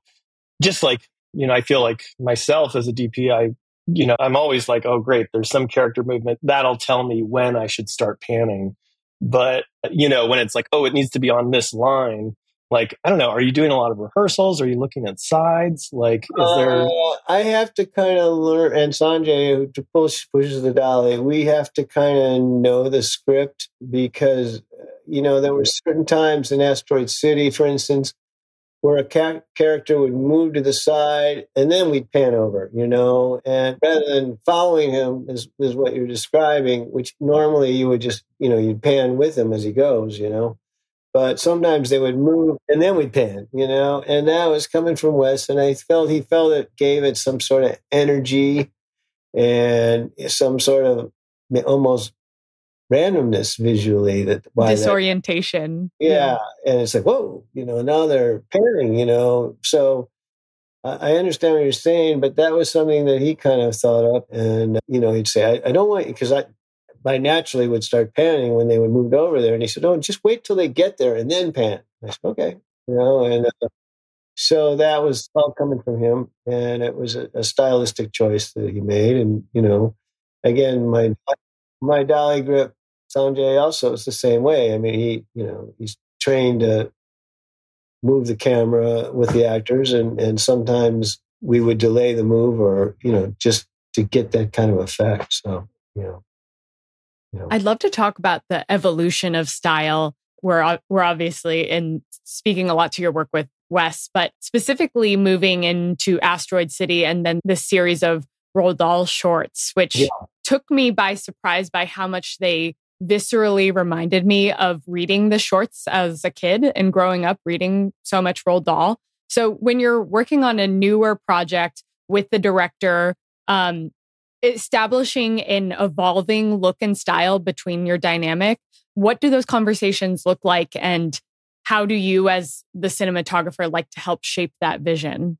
[0.61, 3.55] just like, you know, I feel like myself as a DP, I,
[3.87, 7.55] you know, I'm always like, oh, great, there's some character movement that'll tell me when
[7.55, 8.75] I should start panning.
[9.21, 12.35] But, uh, you know, when it's like, oh, it needs to be on this line,
[12.71, 14.59] like, I don't know, are you doing a lot of rehearsals?
[14.59, 15.89] Are you looking at sides?
[15.91, 16.81] Like, is there.
[16.81, 21.19] Uh, I have to kind of learn, and Sanjay, who push pushes the dolly, eh,
[21.19, 26.05] we have to kind of know the script because, uh, you know, there were certain
[26.05, 28.13] times in Asteroid City, for instance,
[28.85, 32.85] where a ca- character would move to the side and then we'd pan over, you
[32.85, 38.01] know, and rather than following him is, is what you're describing, which normally you would
[38.01, 40.59] just, you know, you'd pan with him as he goes, you know.
[41.15, 44.95] But sometimes they would move and then we'd pan, you know, and that was coming
[44.95, 45.49] from Wes.
[45.49, 48.69] And I felt he felt it gave it some sort of energy
[49.33, 51.11] and some sort of
[51.65, 52.13] almost
[52.91, 55.91] randomness visually that why that- Disorientation.
[55.99, 56.37] yeah.
[56.65, 59.57] And it's like, whoa, you know, now they're pairing, you know.
[59.63, 60.09] So
[60.83, 64.15] I I understand what you're saying, but that was something that he kind of thought
[64.15, 64.27] up.
[64.31, 66.45] And, you know, he'd say, I, I don't want you, because I,
[67.05, 69.53] I naturally would start panning when they would move over there.
[69.53, 71.81] And he said, oh, just wait till they get there and then pan.
[72.03, 72.57] I said, okay.
[72.87, 73.67] You know, and uh,
[74.35, 76.29] so that was all coming from him.
[76.45, 79.17] And it was a, a stylistic choice that he made.
[79.17, 79.95] And, you know,
[80.43, 81.15] again, my,
[81.81, 82.74] my dolly grip
[83.15, 84.73] Sanjay also is the same way.
[84.73, 86.91] I mean, he, you know, he's trained to
[88.03, 92.95] move the camera with the actors, and and sometimes we would delay the move, or
[93.01, 95.33] you know, just to get that kind of effect.
[95.33, 96.23] So, you know,
[97.31, 97.47] you know.
[97.49, 100.15] I'd love to talk about the evolution of style.
[100.41, 105.63] We're we're obviously in speaking a lot to your work with Wes, but specifically moving
[105.63, 108.25] into Asteroid City and then this series of
[108.55, 110.07] Roald Dahl shorts, which Yeah.
[110.43, 115.87] took me by surprise by how much they viscerally reminded me of reading the shorts
[115.87, 118.99] as a kid and growing up reading so much Roald Dahl.
[119.27, 123.15] So when you're working on a newer project with the director,
[123.47, 123.91] um,
[124.43, 128.59] establishing an evolving look and style between your dynamic,
[128.93, 130.75] what do those conversations look like?
[130.75, 131.19] And
[131.63, 135.37] how do you, as the cinematographer, like to help shape that vision?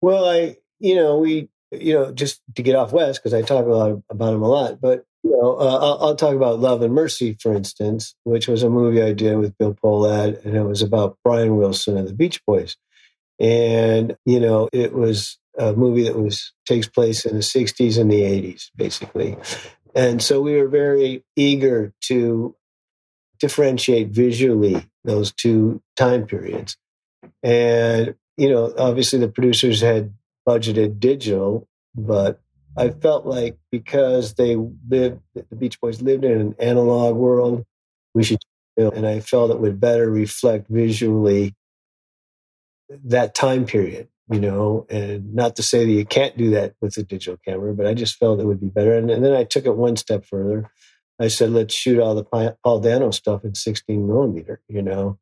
[0.00, 3.66] Well, I, you know, we, you know, just to get off Wes because I talk
[3.66, 6.80] a lot about him a lot, but you know, uh, I'll, I'll talk about Love
[6.80, 10.62] and Mercy, for instance, which was a movie I did with Bill Pohlad, and it
[10.62, 12.76] was about Brian Wilson and the Beach Boys,
[13.38, 18.10] and you know, it was a movie that was takes place in the '60s and
[18.10, 19.36] the '80s, basically,
[19.94, 22.56] and so we were very eager to
[23.38, 26.78] differentiate visually those two time periods,
[27.42, 30.14] and you know, obviously the producers had
[30.48, 32.40] budgeted digital, but
[32.78, 37.64] I felt like because they lived, the Beach Boys lived in an analog world,
[38.14, 38.38] we should,
[38.76, 41.54] and I felt it would better reflect visually
[43.04, 46.96] that time period, you know, and not to say that you can't do that with
[46.96, 48.96] a digital camera, but I just felt it would be better.
[48.96, 50.70] And, and then I took it one step further.
[51.20, 55.18] I said, let's shoot all the Paul Dano stuff in 16 millimeter, you know,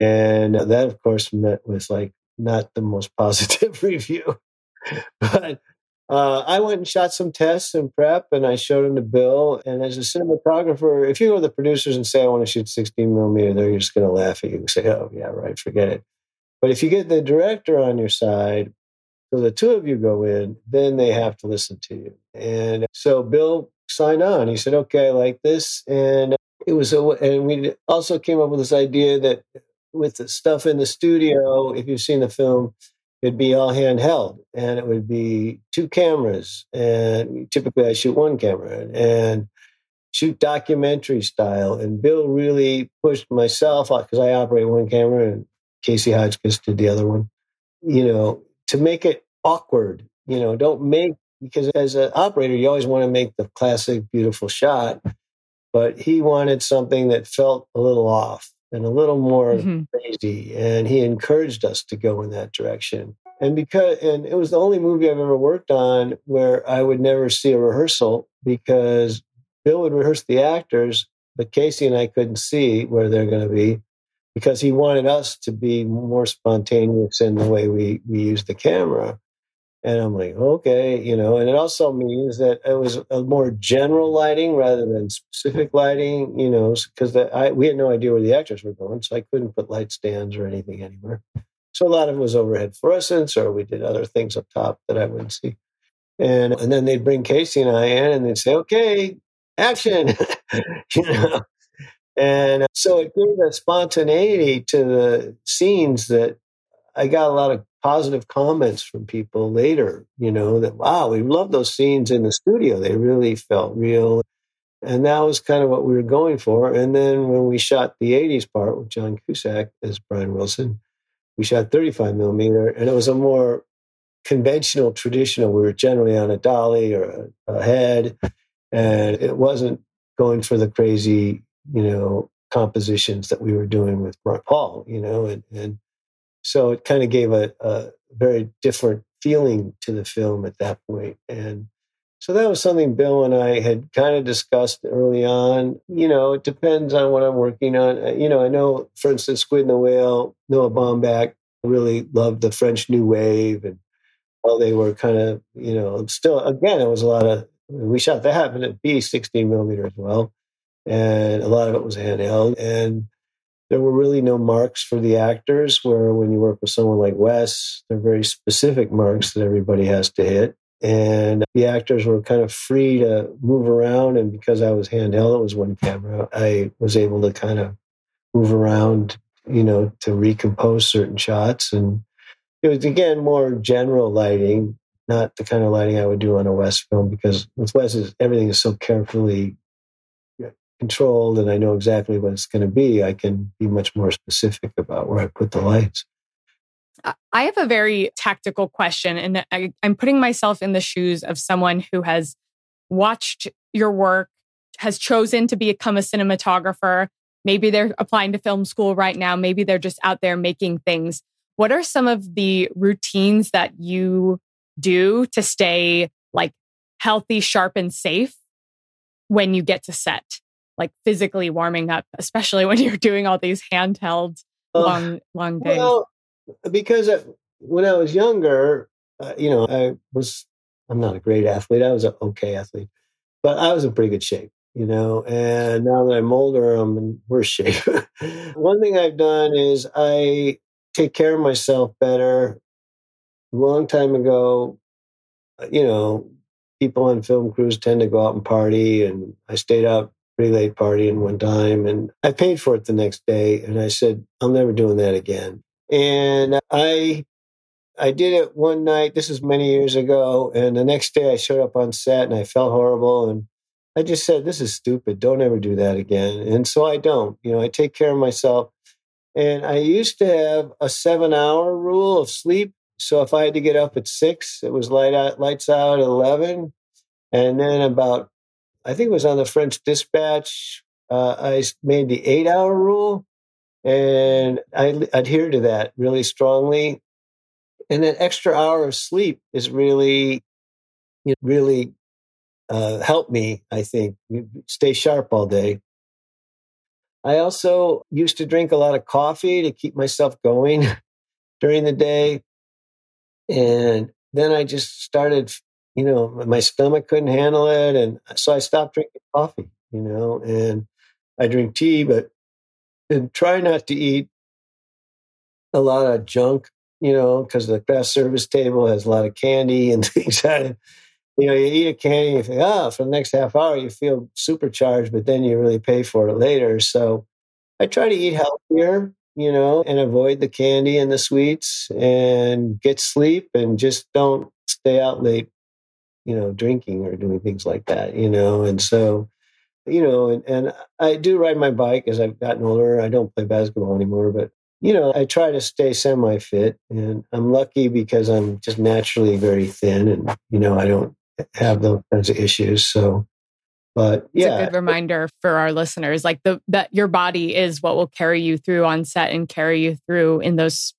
[0.00, 4.38] and that, of course, met with like not the most positive review,
[5.20, 5.60] but
[6.08, 9.60] uh, I went and shot some tests and prep, and I showed them to Bill.
[9.66, 12.50] And as a cinematographer, if you go to the producers and say, I want to
[12.50, 15.58] shoot 16 millimeter, they're just going to laugh at you and say, oh, yeah, right,
[15.58, 16.04] forget it.
[16.60, 18.72] But if you get the director on your side,
[19.32, 22.14] so the two of you go in, then they have to listen to you.
[22.34, 24.46] And so Bill signed on.
[24.48, 25.82] He said, okay, I like this.
[25.88, 29.42] And it was a, and we also came up with this idea that
[29.92, 32.74] with the stuff in the studio, if you've seen the film,
[33.26, 36.64] it'd be all handheld and it would be two cameras.
[36.72, 39.48] And typically I shoot one camera and
[40.12, 41.74] shoot documentary style.
[41.74, 45.46] And Bill really pushed myself out because I operate one camera and
[45.82, 47.28] Casey Hodgkiss did the other one,
[47.82, 50.08] you know, to make it awkward.
[50.28, 54.04] You know, don't make, because as an operator, you always want to make the classic,
[54.12, 55.00] beautiful shot.
[55.72, 59.82] But he wanted something that felt a little off and a little more mm-hmm.
[59.92, 60.56] crazy.
[60.56, 63.16] And he encouraged us to go in that direction.
[63.40, 67.00] And because, and it was the only movie I've ever worked on where I would
[67.00, 69.22] never see a rehearsal because
[69.64, 73.54] Bill would rehearse the actors, but Casey and I couldn't see where they're going to
[73.54, 73.82] be
[74.34, 78.54] because he wanted us to be more spontaneous in the way we, we use the
[78.54, 79.18] camera.
[79.86, 83.52] And I'm like, okay, you know, and it also means that it was a more
[83.52, 87.14] general lighting rather than specific lighting, you know, because
[87.54, 90.36] we had no idea where the actors were going, so I couldn't put light stands
[90.36, 91.22] or anything anywhere.
[91.72, 94.80] So a lot of it was overhead fluorescence, or we did other things up top
[94.88, 95.56] that I wouldn't see.
[96.18, 99.18] And and then they'd bring Casey and I in, and they'd say, "Okay,
[99.58, 100.08] action,"
[100.96, 101.42] you know.
[102.16, 106.38] And uh, so it gave a spontaneity to the scenes that
[106.96, 111.22] I got a lot of positive comments from people later, you know, that, wow, we
[111.22, 112.80] love those scenes in the studio.
[112.80, 114.22] They really felt real.
[114.82, 116.74] And that was kind of what we were going for.
[116.74, 120.80] And then when we shot the 80s part with John Cusack as Brian Wilson,
[121.38, 123.64] we shot 35 millimeter, and it was a more
[124.24, 125.52] conventional, traditional.
[125.52, 128.18] We were generally on a dolly or a, a head,
[128.72, 129.80] and it wasn't
[130.18, 135.26] going for the crazy, you know, compositions that we were doing with Paul, you know,
[135.26, 135.78] and, and
[136.46, 140.78] so it kind of gave a, a very different feeling to the film at that
[140.88, 141.18] point.
[141.28, 141.66] And
[142.20, 145.80] so that was something Bill and I had kind of discussed early on.
[145.88, 147.98] You know, it depends on what I'm working on.
[147.98, 152.42] Uh, you know, I know, for instance, Squid and the Whale, Noah Baumbach really loved
[152.42, 153.80] the French New Wave and
[154.44, 157.98] how they were kind of, you know, still, again, it was a lot of, we
[157.98, 160.32] shot that and it be 16 millimeter as well.
[160.86, 162.54] And a lot of it was handheld.
[162.56, 163.08] And
[163.70, 167.14] there were really no marks for the actors where when you work with someone like
[167.16, 170.56] wes they're very specific marks that everybody has to hit.
[170.82, 175.36] And the actors were kind of free to move around and because i was handheld
[175.36, 177.76] it was one camera i was able to kind of
[178.34, 179.16] move around
[179.48, 181.72] you know to recompose certain shots.
[181.72, 182.02] And
[182.62, 186.46] it was again more general lighting not the kind of lighting i would do on
[186.46, 189.56] a wes film because with wes everything is so carefully
[190.78, 194.10] controlled and I know exactly what it's going to be, I can be much more
[194.10, 196.04] specific about where I put the lights.
[197.32, 201.38] I have a very tactical question, and I, am putting myself in the shoes of
[201.38, 202.34] someone who has
[202.88, 204.28] watched your work,
[204.78, 207.08] has chosen to become a cinematographer.
[207.44, 209.36] Maybe they're applying to film school right now.
[209.36, 211.22] Maybe they're just out there making things.
[211.56, 214.40] What are some of the routines that you
[214.80, 216.52] do to stay like
[216.98, 218.34] healthy, sharp, and safe
[219.28, 220.40] when you get to set?
[220.78, 224.42] Like physically warming up, especially when you're doing all these handheld
[224.74, 225.78] long, uh, long days?
[225.78, 226.08] Well,
[226.70, 227.10] because
[227.58, 228.88] when I was younger,
[229.20, 230.46] uh, you know, I was,
[230.88, 231.82] I'm not a great athlete.
[231.82, 232.88] I was an okay athlete,
[233.42, 236.96] but I was in pretty good shape, you know, and now that I'm older, I'm
[236.98, 237.82] in worse shape.
[238.54, 240.58] One thing I've done is I
[240.94, 242.58] take care of myself better.
[243.52, 244.78] A long time ago,
[245.58, 246.28] uh, you know,
[246.80, 250.74] people on film crews tend to go out and party, and I stayed up late
[250.74, 254.52] partying one time and I paid for it the next day and I said, I'm
[254.52, 255.62] never doing that again.
[255.90, 257.24] And I
[257.98, 261.36] I did it one night, this is many years ago, and the next day I
[261.36, 263.46] showed up on set and I felt horrible and
[263.96, 265.18] I just said, This is stupid.
[265.18, 266.40] Don't ever do that again.
[266.40, 267.38] And so I don't.
[267.42, 268.70] You know, I take care of myself.
[269.34, 272.74] And I used to have a seven hour rule of sleep.
[272.98, 275.98] So if I had to get up at six, it was light out, lights out
[275.98, 276.72] at 11.
[277.32, 278.30] And then about
[278.86, 280.84] I think it was on the French Dispatch.
[281.10, 283.26] Uh, I made the eight hour rule
[283.84, 287.02] and I adhere to that really strongly.
[287.90, 290.44] And that extra hour of sleep is really,
[291.42, 291.94] really
[292.68, 294.16] uh, helped me, I think,
[294.66, 295.80] stay sharp all day.
[297.24, 300.86] I also used to drink a lot of coffee to keep myself going
[301.60, 302.42] during the day.
[303.48, 305.52] And then I just started
[305.96, 307.96] you know, my stomach couldn't handle it.
[307.96, 310.86] And so I stopped drinking coffee, you know, and
[311.40, 312.30] I drink tea, but
[313.08, 314.28] and try not to eat
[315.72, 316.68] a lot of junk,
[317.00, 320.62] you know, because the craft service table has a lot of candy and things on
[320.62, 320.76] it.
[321.38, 323.90] you know, you eat a candy you think, oh, for the next half hour, you
[323.90, 326.78] feel supercharged, but then you really pay for it later.
[326.80, 327.26] So
[327.80, 332.80] I try to eat healthier, you know, and avoid the candy and the sweets and
[332.80, 335.48] get sleep and just don't stay out late,
[336.26, 338.64] you know, drinking or doing things like that, you know.
[338.64, 339.30] And so,
[339.86, 343.00] you know, and, and I do ride my bike as I've gotten older.
[343.00, 344.50] I don't play basketball anymore, but
[344.80, 349.36] you know, I try to stay semi fit and I'm lucky because I'm just naturally
[349.36, 351.14] very thin and, you know, I don't
[351.54, 352.84] have those kinds of issues.
[352.84, 353.26] So,
[353.94, 357.82] but yeah, it's a good reminder for our listeners, like the that your body is
[357.82, 360.92] what will carry you through on set and carry you through in those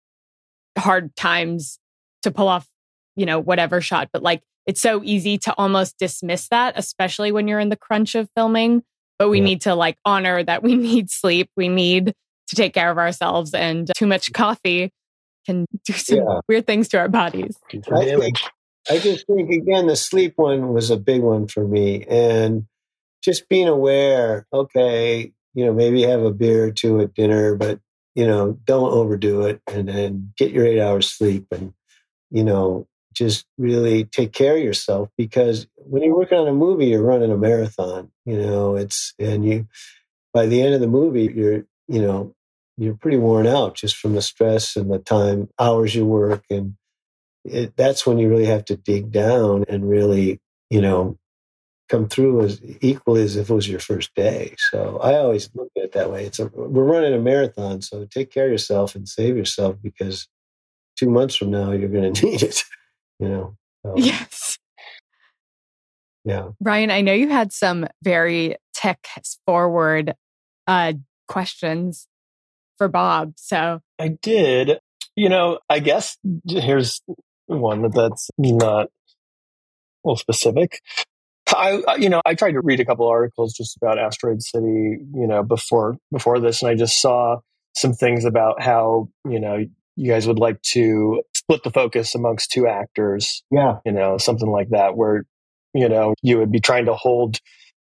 [0.78, 1.78] hard times
[2.23, 2.67] to pull off,
[3.15, 4.09] you know, whatever shot.
[4.11, 8.13] But like, it's so easy to almost dismiss that, especially when you're in the crunch
[8.13, 8.84] of filming.
[9.18, 9.45] But we yeah.
[9.45, 12.13] need to like honor that we need sleep, we need
[12.49, 14.36] to take care of ourselves, and too much mm.
[14.36, 14.91] coffee
[15.45, 16.39] can do some yeah.
[16.47, 17.57] weird things to our bodies.
[17.74, 18.38] I think,
[18.89, 22.65] I just think again, the sleep one was a big one for me, and
[23.24, 24.45] just being aware.
[24.53, 27.80] Okay, you know, maybe have a beer or two at dinner, but
[28.15, 31.74] you know, don't overdo it, and then get your eight hours sleep, and
[32.30, 32.88] you know,
[33.18, 37.32] just really take care of yourself because when you're working on a movie, you're running
[37.32, 38.11] a marathon.
[38.26, 39.68] You know, it's and you
[40.34, 42.34] by the end of the movie, you're you know
[42.78, 46.76] you're pretty worn out just from the stress and the time hours you work and
[47.47, 50.39] it, that's when you really have to dig down and really,
[50.70, 51.18] you know,
[51.89, 54.55] come through as equally as if it was your first day.
[54.72, 56.26] So I always look at it that way.
[56.26, 60.28] It's a, we're running a marathon, so take care of yourself and save yourself because
[60.97, 62.63] two months from now you're going to need it.
[63.20, 63.57] You know.
[63.84, 64.57] So, yes.
[66.24, 66.49] Yeah.
[66.59, 69.07] Ryan, I know you had some very tech
[69.45, 70.13] forward
[70.68, 70.93] uh,
[71.28, 72.07] questions
[72.78, 73.34] for Bob.
[73.38, 74.80] So I did.
[75.15, 77.01] You know, I guess here's
[77.47, 78.89] one that's not
[80.03, 80.82] well specific.
[81.55, 85.28] I, you know, I tried to read a couple articles just about Asteroid City, you
[85.28, 87.38] know, before before this, and I just saw
[87.76, 89.65] some things about how you know
[89.95, 93.43] you guys would like to split the focus amongst two actors.
[93.50, 95.26] Yeah, you know, something like that, where
[95.74, 97.39] you know you would be trying to hold,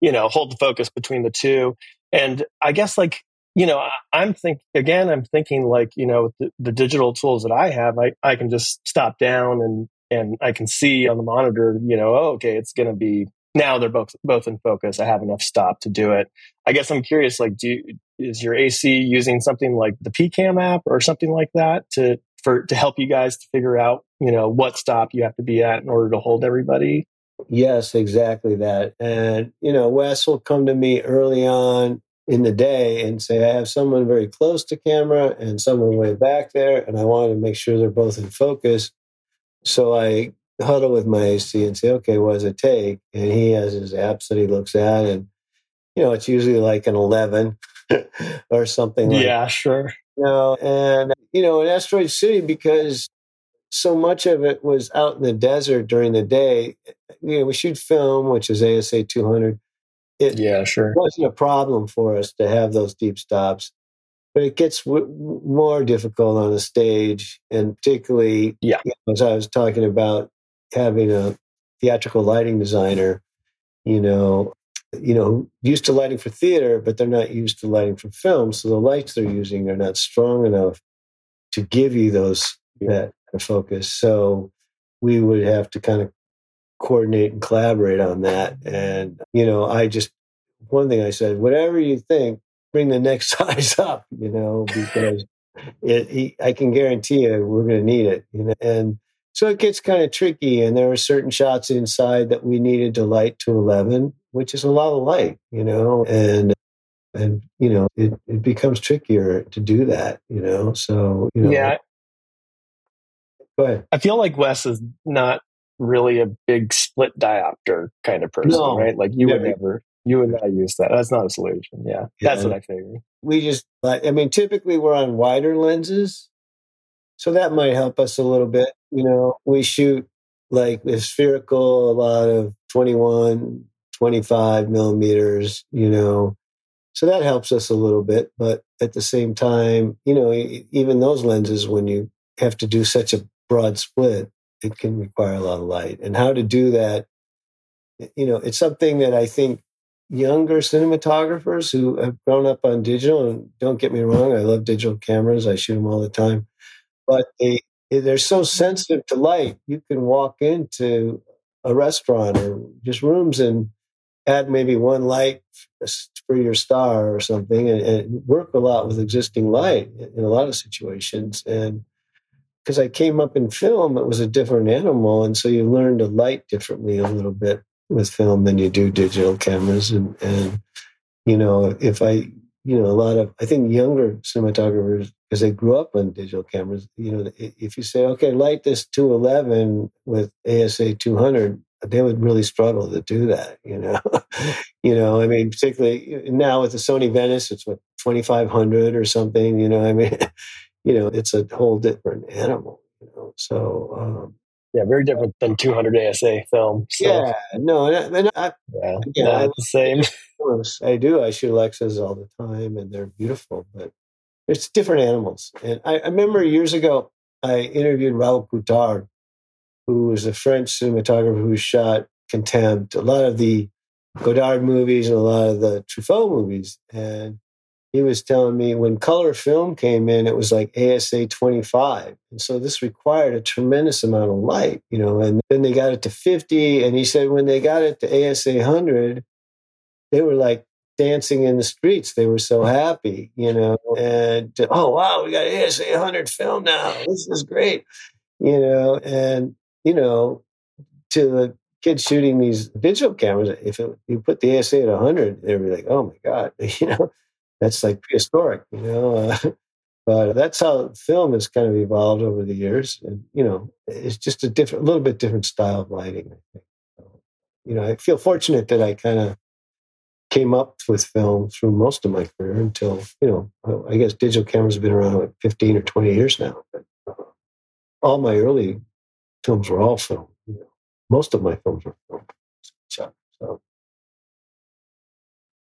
[0.01, 1.75] you know, hold the focus between the two.
[2.11, 3.23] And I guess like
[3.55, 3.81] you know,
[4.11, 7.97] I'm think again, I'm thinking like, you know, the, the, digital tools that I have,
[7.97, 11.95] I, I can just stop down and, and I can see on the monitor, you
[11.95, 14.99] know, oh, okay, it's going to be now they're both, both in focus.
[14.99, 16.29] I have enough stop to do it.
[16.67, 20.61] I guess I'm curious, like, do you, is your AC using something like the PCAM
[20.61, 24.31] app or something like that to, for, to help you guys to figure out, you
[24.31, 27.07] know, what stop you have to be at in order to hold everybody?
[27.49, 28.93] Yes, exactly that.
[28.99, 33.43] And, you know, Wes will come to me early on in the day and say,
[33.43, 37.31] I have someone very close to camera and someone way back there, and I want
[37.31, 38.91] to make sure they're both in focus.
[39.63, 42.99] So I huddle with my AC and say, okay, what does it take?
[43.11, 45.27] And he has his apps that he looks at, and
[45.95, 47.57] you know, it's usually like an 11
[48.51, 49.93] or something like Yeah, sure.
[50.15, 53.09] You know, and, you know, in Asteroid City, because
[53.69, 56.77] so much of it was out in the desert during the day,
[57.21, 59.59] you know, we shoot film, which is ASA 200
[60.17, 60.93] it yeah, sure.
[60.95, 63.73] wasn't a problem for us to have those deep stops.
[64.33, 68.79] But it gets w- more difficult on a stage, and particularly, yeah.
[68.85, 70.29] You know, as I was talking about
[70.73, 71.37] having a
[71.81, 73.21] theatrical lighting designer,
[73.83, 74.53] you know,
[74.97, 78.53] you know, used to lighting for theater, but they're not used to lighting for film.
[78.53, 80.79] So the lights they're using are not strong enough
[81.55, 83.91] to give you those that focus.
[83.91, 84.51] So
[85.01, 86.11] we would have to kind of
[86.79, 88.57] coordinate and collaborate on that.
[88.65, 90.11] And, you know, I just,
[90.67, 92.39] one thing I said, whatever you think,
[92.73, 95.25] bring the next size up, you know, because
[95.81, 98.25] it, he, I can guarantee you we're going to need it.
[98.31, 98.53] You know?
[98.61, 98.99] And
[99.33, 100.61] so it gets kind of tricky.
[100.61, 104.63] And there were certain shots inside that we needed to light to 11, which is
[104.63, 106.53] a lot of light, you know, and,
[107.15, 111.51] and, you know, it, it becomes trickier to do that, you know, so, you know.
[111.51, 111.77] Yeah.
[113.57, 113.85] Ahead.
[113.91, 115.41] I feel like Wes is not
[115.79, 118.97] really a big split diopter kind of person, no, right?
[118.97, 120.89] Like you would never, you would not use that.
[120.91, 121.83] That's not a solution.
[121.85, 122.29] Yeah, yeah.
[122.29, 122.99] that's what I figured.
[123.21, 126.29] We just, I mean, typically we're on wider lenses,
[127.17, 128.69] so that might help us a little bit.
[128.91, 130.07] You know, we shoot
[130.51, 133.65] like the spherical, a lot of 21,
[133.97, 136.35] 25 millimeters, you know,
[136.95, 138.31] so that helps us a little bit.
[138.37, 142.85] But at the same time, you know, even those lenses, when you have to do
[142.85, 144.31] such a broad split,
[144.63, 145.99] it can require a lot of light.
[146.01, 147.07] And how to do that,
[148.15, 149.61] you know, it's something that I think
[150.09, 154.63] younger cinematographers who have grown up on digital, and don't get me wrong, I love
[154.63, 156.47] digital cameras, I shoot them all the time,
[157.07, 159.57] but they, eh, they're so sensitive to light.
[159.67, 161.21] You can walk into
[161.63, 163.69] a restaurant or just rooms and
[164.27, 165.41] add maybe one light
[166.27, 170.29] for your star or something and, and work a lot with existing light in a
[170.29, 171.43] lot of situations.
[171.45, 171.85] And
[172.63, 175.23] because I came up in film, it was a different animal.
[175.23, 178.89] And so you learn to light differently a little bit with film than you do
[178.89, 179.91] digital cameras.
[179.91, 180.59] And, and
[181.25, 182.31] you know, if I,
[182.63, 186.43] you know, a lot of, I think younger cinematographers, because they grew up on digital
[186.43, 191.61] cameras, you know, if you say, okay, light this 211 with ASA 200,
[191.91, 193.99] they would really struggle to do that, you know.
[194.83, 199.59] you know, I mean, particularly now with the Sony Venice, it's what, 2500 or something,
[199.59, 200.17] you know, I mean,
[200.83, 203.33] you know, it's a whole different animal, you know.
[203.37, 204.35] So, um,
[204.73, 206.85] yeah, very different than 200 ASA film.
[206.89, 207.05] So.
[207.07, 210.03] Yeah, no, and I, and I yeah, yeah, not the same.
[210.83, 211.23] I do.
[211.23, 213.91] I shoot Alexas all the time, and they're beautiful, but
[214.47, 215.51] it's different animals.
[215.63, 217.11] And I, I remember years ago,
[217.41, 219.07] I interviewed Raoul Coutard,
[219.87, 223.69] who was a French cinematographer who shot Contempt, a lot of the
[224.23, 227.39] Godard movies and a lot of the Truffaut movies, and
[227.93, 232.17] he was telling me when color film came in, it was like ASA 25.
[232.29, 235.93] And so this required a tremendous amount of light, you know, and then they got
[235.93, 236.83] it to 50.
[236.83, 239.23] And he said when they got it to ASA 100,
[240.11, 240.65] they were like
[240.97, 242.15] dancing in the streets.
[242.15, 246.91] They were so happy, you know, and oh, wow, we got ASA 100 film now.
[247.07, 247.85] This is great,
[248.39, 249.55] you know, and,
[249.85, 250.43] you know,
[251.11, 255.43] to the kids shooting these digital cameras, if it, you put the ASA at 100,
[255.43, 257.11] they'd be like, oh my God, you know,
[257.61, 259.15] that's like prehistoric, you know.
[259.15, 259.37] Uh,
[260.05, 264.17] but that's how film has kind of evolved over the years, and you know, it's
[264.17, 266.25] just a different, a little bit different style of lighting.
[266.25, 266.65] I think.
[266.97, 267.21] So,
[267.65, 269.37] you know, I feel fortunate that I kind of
[270.31, 274.43] came up with film through most of my career until you know, I guess digital
[274.43, 276.63] cameras have been around like 15 or 20 years now.
[276.73, 276.83] But
[278.01, 278.81] all my early
[279.45, 280.27] films were all film.
[280.47, 280.67] You know,
[281.09, 282.21] most of my films were film.
[282.89, 283.61] So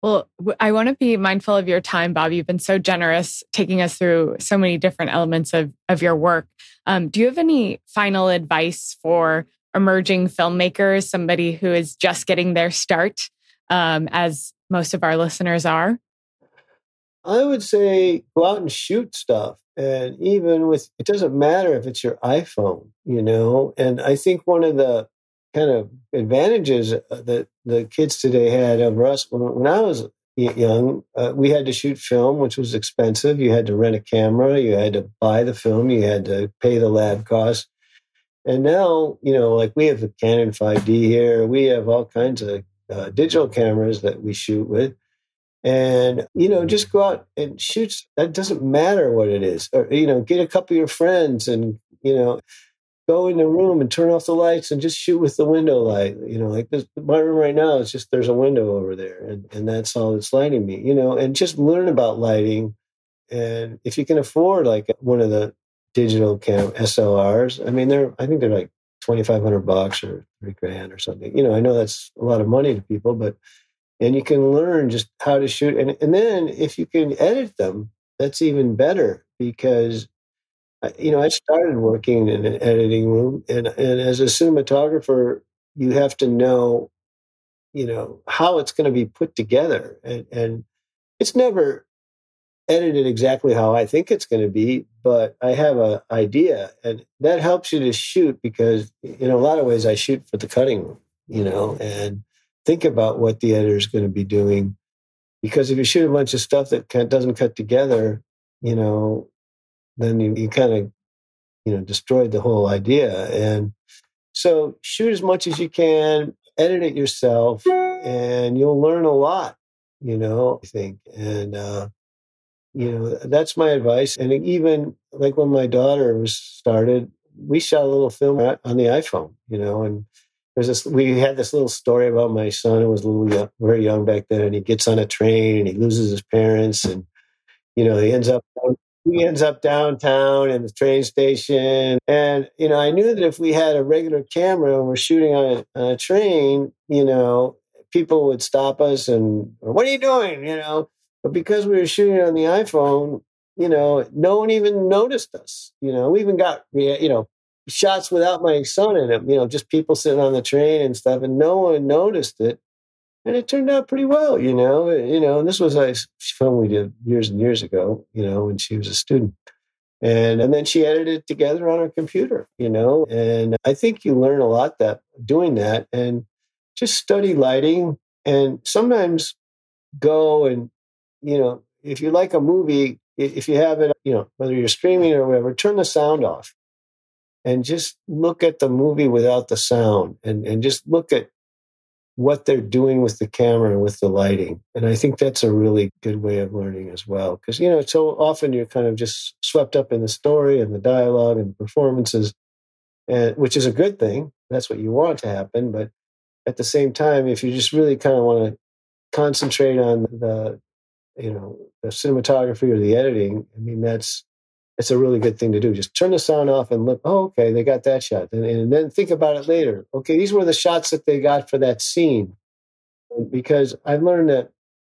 [0.06, 0.28] well,
[0.60, 2.30] I want to be mindful of your time, Bob.
[2.30, 6.46] You've been so generous taking us through so many different elements of, of your work.
[6.86, 12.54] Um, do you have any final advice for emerging filmmakers, somebody who is just getting
[12.54, 13.30] their start,
[13.68, 15.98] um, as most of our listeners are?
[17.24, 19.58] I would say go out and shoot stuff.
[19.76, 23.74] And even with, it doesn't matter if it's your iPhone, you know?
[23.76, 25.08] And I think one of the
[25.54, 31.02] kind of advantages uh, that the kids today had over us when, I was young.
[31.16, 33.40] Uh, we had to shoot film, which was expensive.
[33.40, 36.52] You had to rent a camera, you had to buy the film, you had to
[36.60, 37.68] pay the lab costs.
[38.44, 42.42] And now, you know, like we have the Canon 5D here, we have all kinds
[42.42, 44.94] of uh, digital cameras that we shoot with.
[45.64, 48.02] And, you know, just go out and shoot.
[48.16, 49.68] That doesn't matter what it is.
[49.72, 52.40] Or, you know, get a couple of your friends and, you know,
[53.08, 55.78] go in the room and turn off the lights and just shoot with the window
[55.78, 56.16] light.
[56.26, 59.18] You know, like this, my room right now is just there's a window over there,
[59.26, 60.80] and and that's all that's lighting me.
[60.80, 62.74] You know, and just learn about lighting.
[63.30, 65.54] And if you can afford like one of the
[65.94, 70.26] digital cam SLRs, I mean, they're I think they're like twenty five hundred bucks or
[70.40, 71.36] three grand or something.
[71.36, 73.36] You know, I know that's a lot of money to people, but
[74.00, 77.56] and you can learn just how to shoot, and and then if you can edit
[77.56, 80.08] them, that's even better because
[80.82, 85.40] uh, you know, I started working in an editing room, and and as a cinematographer,
[85.74, 86.90] you have to know,
[87.74, 90.64] you know, how it's going to be put together, and and
[91.20, 91.86] it's never
[92.68, 97.04] edited exactly how I think it's going to be, but I have an idea, and
[97.20, 100.48] that helps you to shoot because in a lot of ways I shoot for the
[100.48, 102.24] cutting room, you know, and
[102.66, 104.76] think about what the editor is going to be doing.
[105.42, 108.22] Because if you shoot a bunch of stuff that doesn't cut together,
[108.60, 109.28] you know,
[109.96, 110.92] then you, you kind of
[111.64, 113.28] you know destroyed the whole idea.
[113.30, 113.72] And
[114.32, 119.56] so shoot as much as you can edit it yourself and you'll learn a lot
[120.00, 120.98] you know i think.
[121.16, 121.88] And uh
[122.72, 124.16] you know that's my advice.
[124.16, 128.84] And even like when my daughter was started we shot a little film on the
[128.84, 130.06] iphone you know and
[130.56, 133.50] there's this we had this little story about my son who was a little young,
[133.60, 136.84] very young back then and he gets on a train and he loses his parents
[136.84, 137.06] and
[137.76, 138.44] you know he ends up
[139.10, 141.98] he ends up downtown in the train station.
[142.08, 145.34] And, you know, I knew that if we had a regular camera and we're shooting
[145.34, 147.56] on a, on a train, you know,
[147.92, 150.46] people would stop us and, what are you doing?
[150.46, 150.90] You know,
[151.22, 153.22] but because we were shooting on the iPhone,
[153.56, 155.72] you know, no one even noticed us.
[155.80, 157.28] You know, we even got, you know,
[157.68, 160.96] shots without my son in them, you know, just people sitting on the train and
[160.96, 162.60] stuff, and no one noticed it
[163.26, 164.88] and it turned out pretty well, you know.
[164.88, 168.24] Eh, you know, and this was a film we did years and years ago, you
[168.24, 169.34] know, when she was a student.
[170.00, 173.06] And and then she edited it together on her computer, you know.
[173.10, 176.24] And I think you learn a lot that doing that and
[176.76, 179.34] just study lighting and sometimes
[179.98, 180.70] go and
[181.22, 184.68] you know if you like a movie if you have it you know whether you're
[184.68, 186.54] streaming or whatever turn the sound off
[187.46, 191.30] and just look at the movie without the sound and, and just look at
[192.16, 194.62] what they're doing with the camera and with the lighting.
[194.74, 197.36] And I think that's a really good way of learning as well.
[197.36, 200.74] Because, you know, so often you're kind of just swept up in the story and
[200.74, 202.34] the dialogue and the performances,
[203.06, 204.32] and, which is a good thing.
[204.50, 205.70] That's what you want to happen.
[205.70, 205.90] But
[206.46, 208.58] at the same time, if you just really kind of want to
[209.12, 210.60] concentrate on the,
[211.16, 214.24] you know, the cinematography or the editing, I mean, that's,
[214.78, 215.72] it's a really good thing to do.
[215.72, 218.28] Just turn the sound off and look, oh, okay, they got that shot.
[218.32, 219.86] And, and then think about it later.
[219.94, 222.36] Okay, these were the shots that they got for that scene.
[223.30, 224.50] Because I've learned that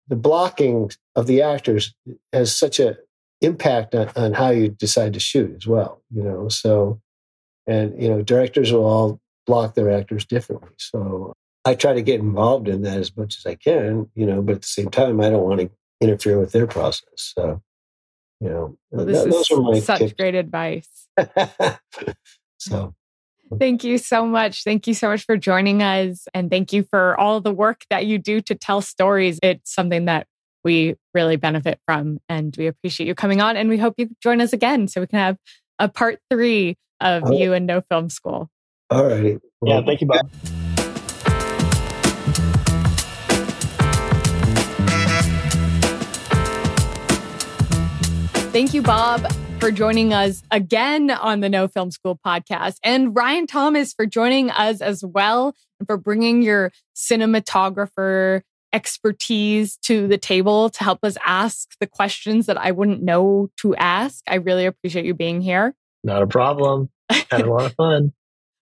[0.07, 1.95] the blocking of the actors
[2.31, 2.95] has such an
[3.41, 6.47] impact on, on how you decide to shoot as well, you know.
[6.49, 7.01] So,
[7.65, 10.69] and, you know, directors will all block their actors differently.
[10.77, 11.33] So
[11.65, 14.55] I try to get involved in that as much as I can, you know, but
[14.55, 17.07] at the same time, I don't want to interfere with their process.
[17.15, 17.61] So,
[18.41, 20.13] you know, well, this th- those are my such tips.
[20.13, 21.07] great advice.
[22.57, 22.93] so
[23.59, 24.63] Thank you so much.
[24.63, 26.27] Thank you so much for joining us.
[26.33, 29.39] And thank you for all the work that you do to tell stories.
[29.43, 30.27] It's something that
[30.63, 32.19] we really benefit from.
[32.29, 33.57] And we appreciate you coming on.
[33.57, 35.37] And we hope you join us again so we can have
[35.79, 38.49] a part three of you and No Film School.
[38.89, 39.39] All right.
[39.59, 39.85] Well, yeah.
[39.85, 40.29] Thank you, Bob.
[48.51, 49.25] Thank you, Bob,
[49.61, 54.49] for joining us again on the No Film School podcast, and Ryan Thomas for joining
[54.51, 58.41] us as well, and for bringing your cinematographer
[58.73, 63.73] expertise to the table to help us ask the questions that I wouldn't know to
[63.77, 64.21] ask.
[64.27, 65.73] I really appreciate you being here.
[66.03, 66.89] Not a problem.
[67.09, 68.11] Had a lot of fun.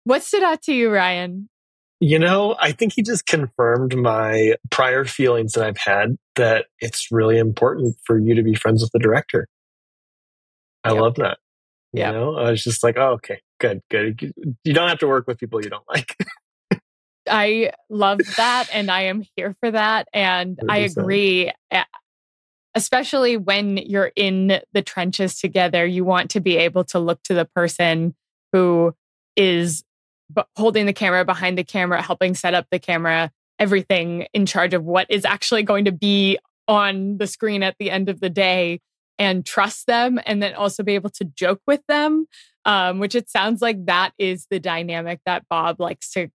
[0.05, 1.49] What stood out to you, Ryan?
[1.99, 7.11] You know, I think he just confirmed my prior feelings that I've had that it's
[7.11, 9.49] really important for you to be friends with the director.
[10.87, 11.37] I love that.
[11.93, 12.13] You yep.
[12.13, 14.33] know, I was just like, oh, okay, good, good.
[14.63, 16.15] You don't have to work with people you don't like.
[17.29, 18.69] I love that.
[18.73, 20.07] And I am here for that.
[20.13, 20.65] And 100%.
[20.69, 21.51] I agree.
[21.71, 21.83] Eh,
[22.75, 27.33] especially when you're in the trenches together, you want to be able to look to
[27.33, 28.15] the person
[28.53, 28.93] who
[29.35, 29.83] is
[30.55, 34.83] holding the camera, behind the camera, helping set up the camera, everything in charge of
[34.83, 38.79] what is actually going to be on the screen at the end of the day
[39.19, 42.27] and trust them and then also be able to joke with them
[42.65, 46.29] um, which it sounds like that is the dynamic that bob likes to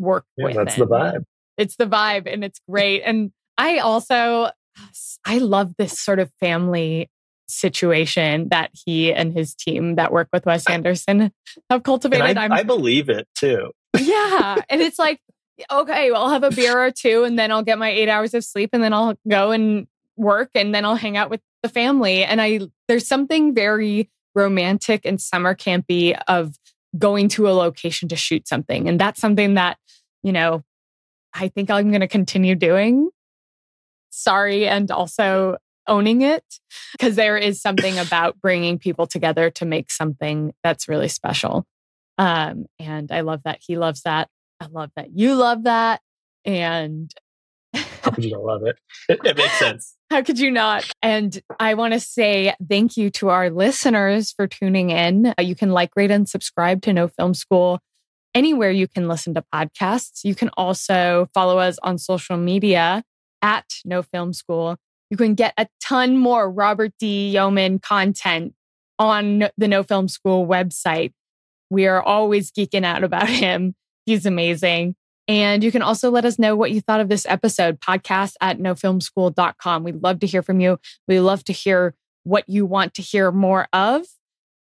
[0.00, 1.24] work yeah, with that's the vibe.
[1.56, 3.02] It's the vibe and it's great.
[3.02, 4.50] And i also
[5.26, 7.10] i love this sort of family
[7.48, 11.32] situation that he and his team that work with wes anderson
[11.68, 12.38] have cultivated.
[12.38, 13.72] I, I believe it too.
[13.98, 15.20] Yeah and it's like
[15.70, 18.32] okay well i'll have a beer or two and then i'll get my eight hours
[18.32, 19.88] of sleep and then i'll go and
[20.20, 22.24] work and then I'll hang out with the family.
[22.24, 26.56] And I, there's something very romantic and summer campy of
[26.98, 28.88] going to a location to shoot something.
[28.88, 29.78] And that's something that,
[30.22, 30.62] you know,
[31.32, 33.10] I think I'm going to continue doing.
[34.10, 34.66] Sorry.
[34.66, 35.56] And also
[35.86, 36.44] owning it
[36.92, 41.64] because there is something about bringing people together to make something that's really special.
[42.18, 44.28] Um, and I love that he loves that.
[44.60, 46.00] I love that you love that.
[46.44, 47.12] And
[47.74, 48.78] how could you not love it?
[49.08, 49.20] it?
[49.24, 49.96] It makes sense.
[50.10, 50.90] How could you not?
[51.02, 55.34] And I want to say thank you to our listeners for tuning in.
[55.38, 57.80] Uh, you can like, rate, and subscribe to No Film School
[58.34, 60.24] anywhere you can listen to podcasts.
[60.24, 63.02] You can also follow us on social media
[63.42, 64.76] at No Film School.
[65.10, 67.30] You can get a ton more Robert D.
[67.30, 68.54] Yeoman content
[68.98, 71.12] on the No Film School website.
[71.68, 73.74] We are always geeking out about him.
[74.06, 74.96] He's amazing.
[75.30, 78.58] And you can also let us know what you thought of this episode, podcast at
[78.58, 79.84] nofilmschool.com.
[79.84, 80.80] We'd love to hear from you.
[81.06, 84.02] We love to hear what you want to hear more of.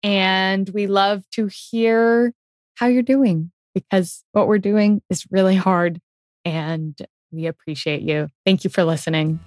[0.02, 2.32] And we love to hear
[2.76, 6.00] how you're doing because what we're doing is really hard.
[6.46, 6.96] And
[7.30, 8.30] we appreciate you.
[8.46, 9.40] Thank you for listening.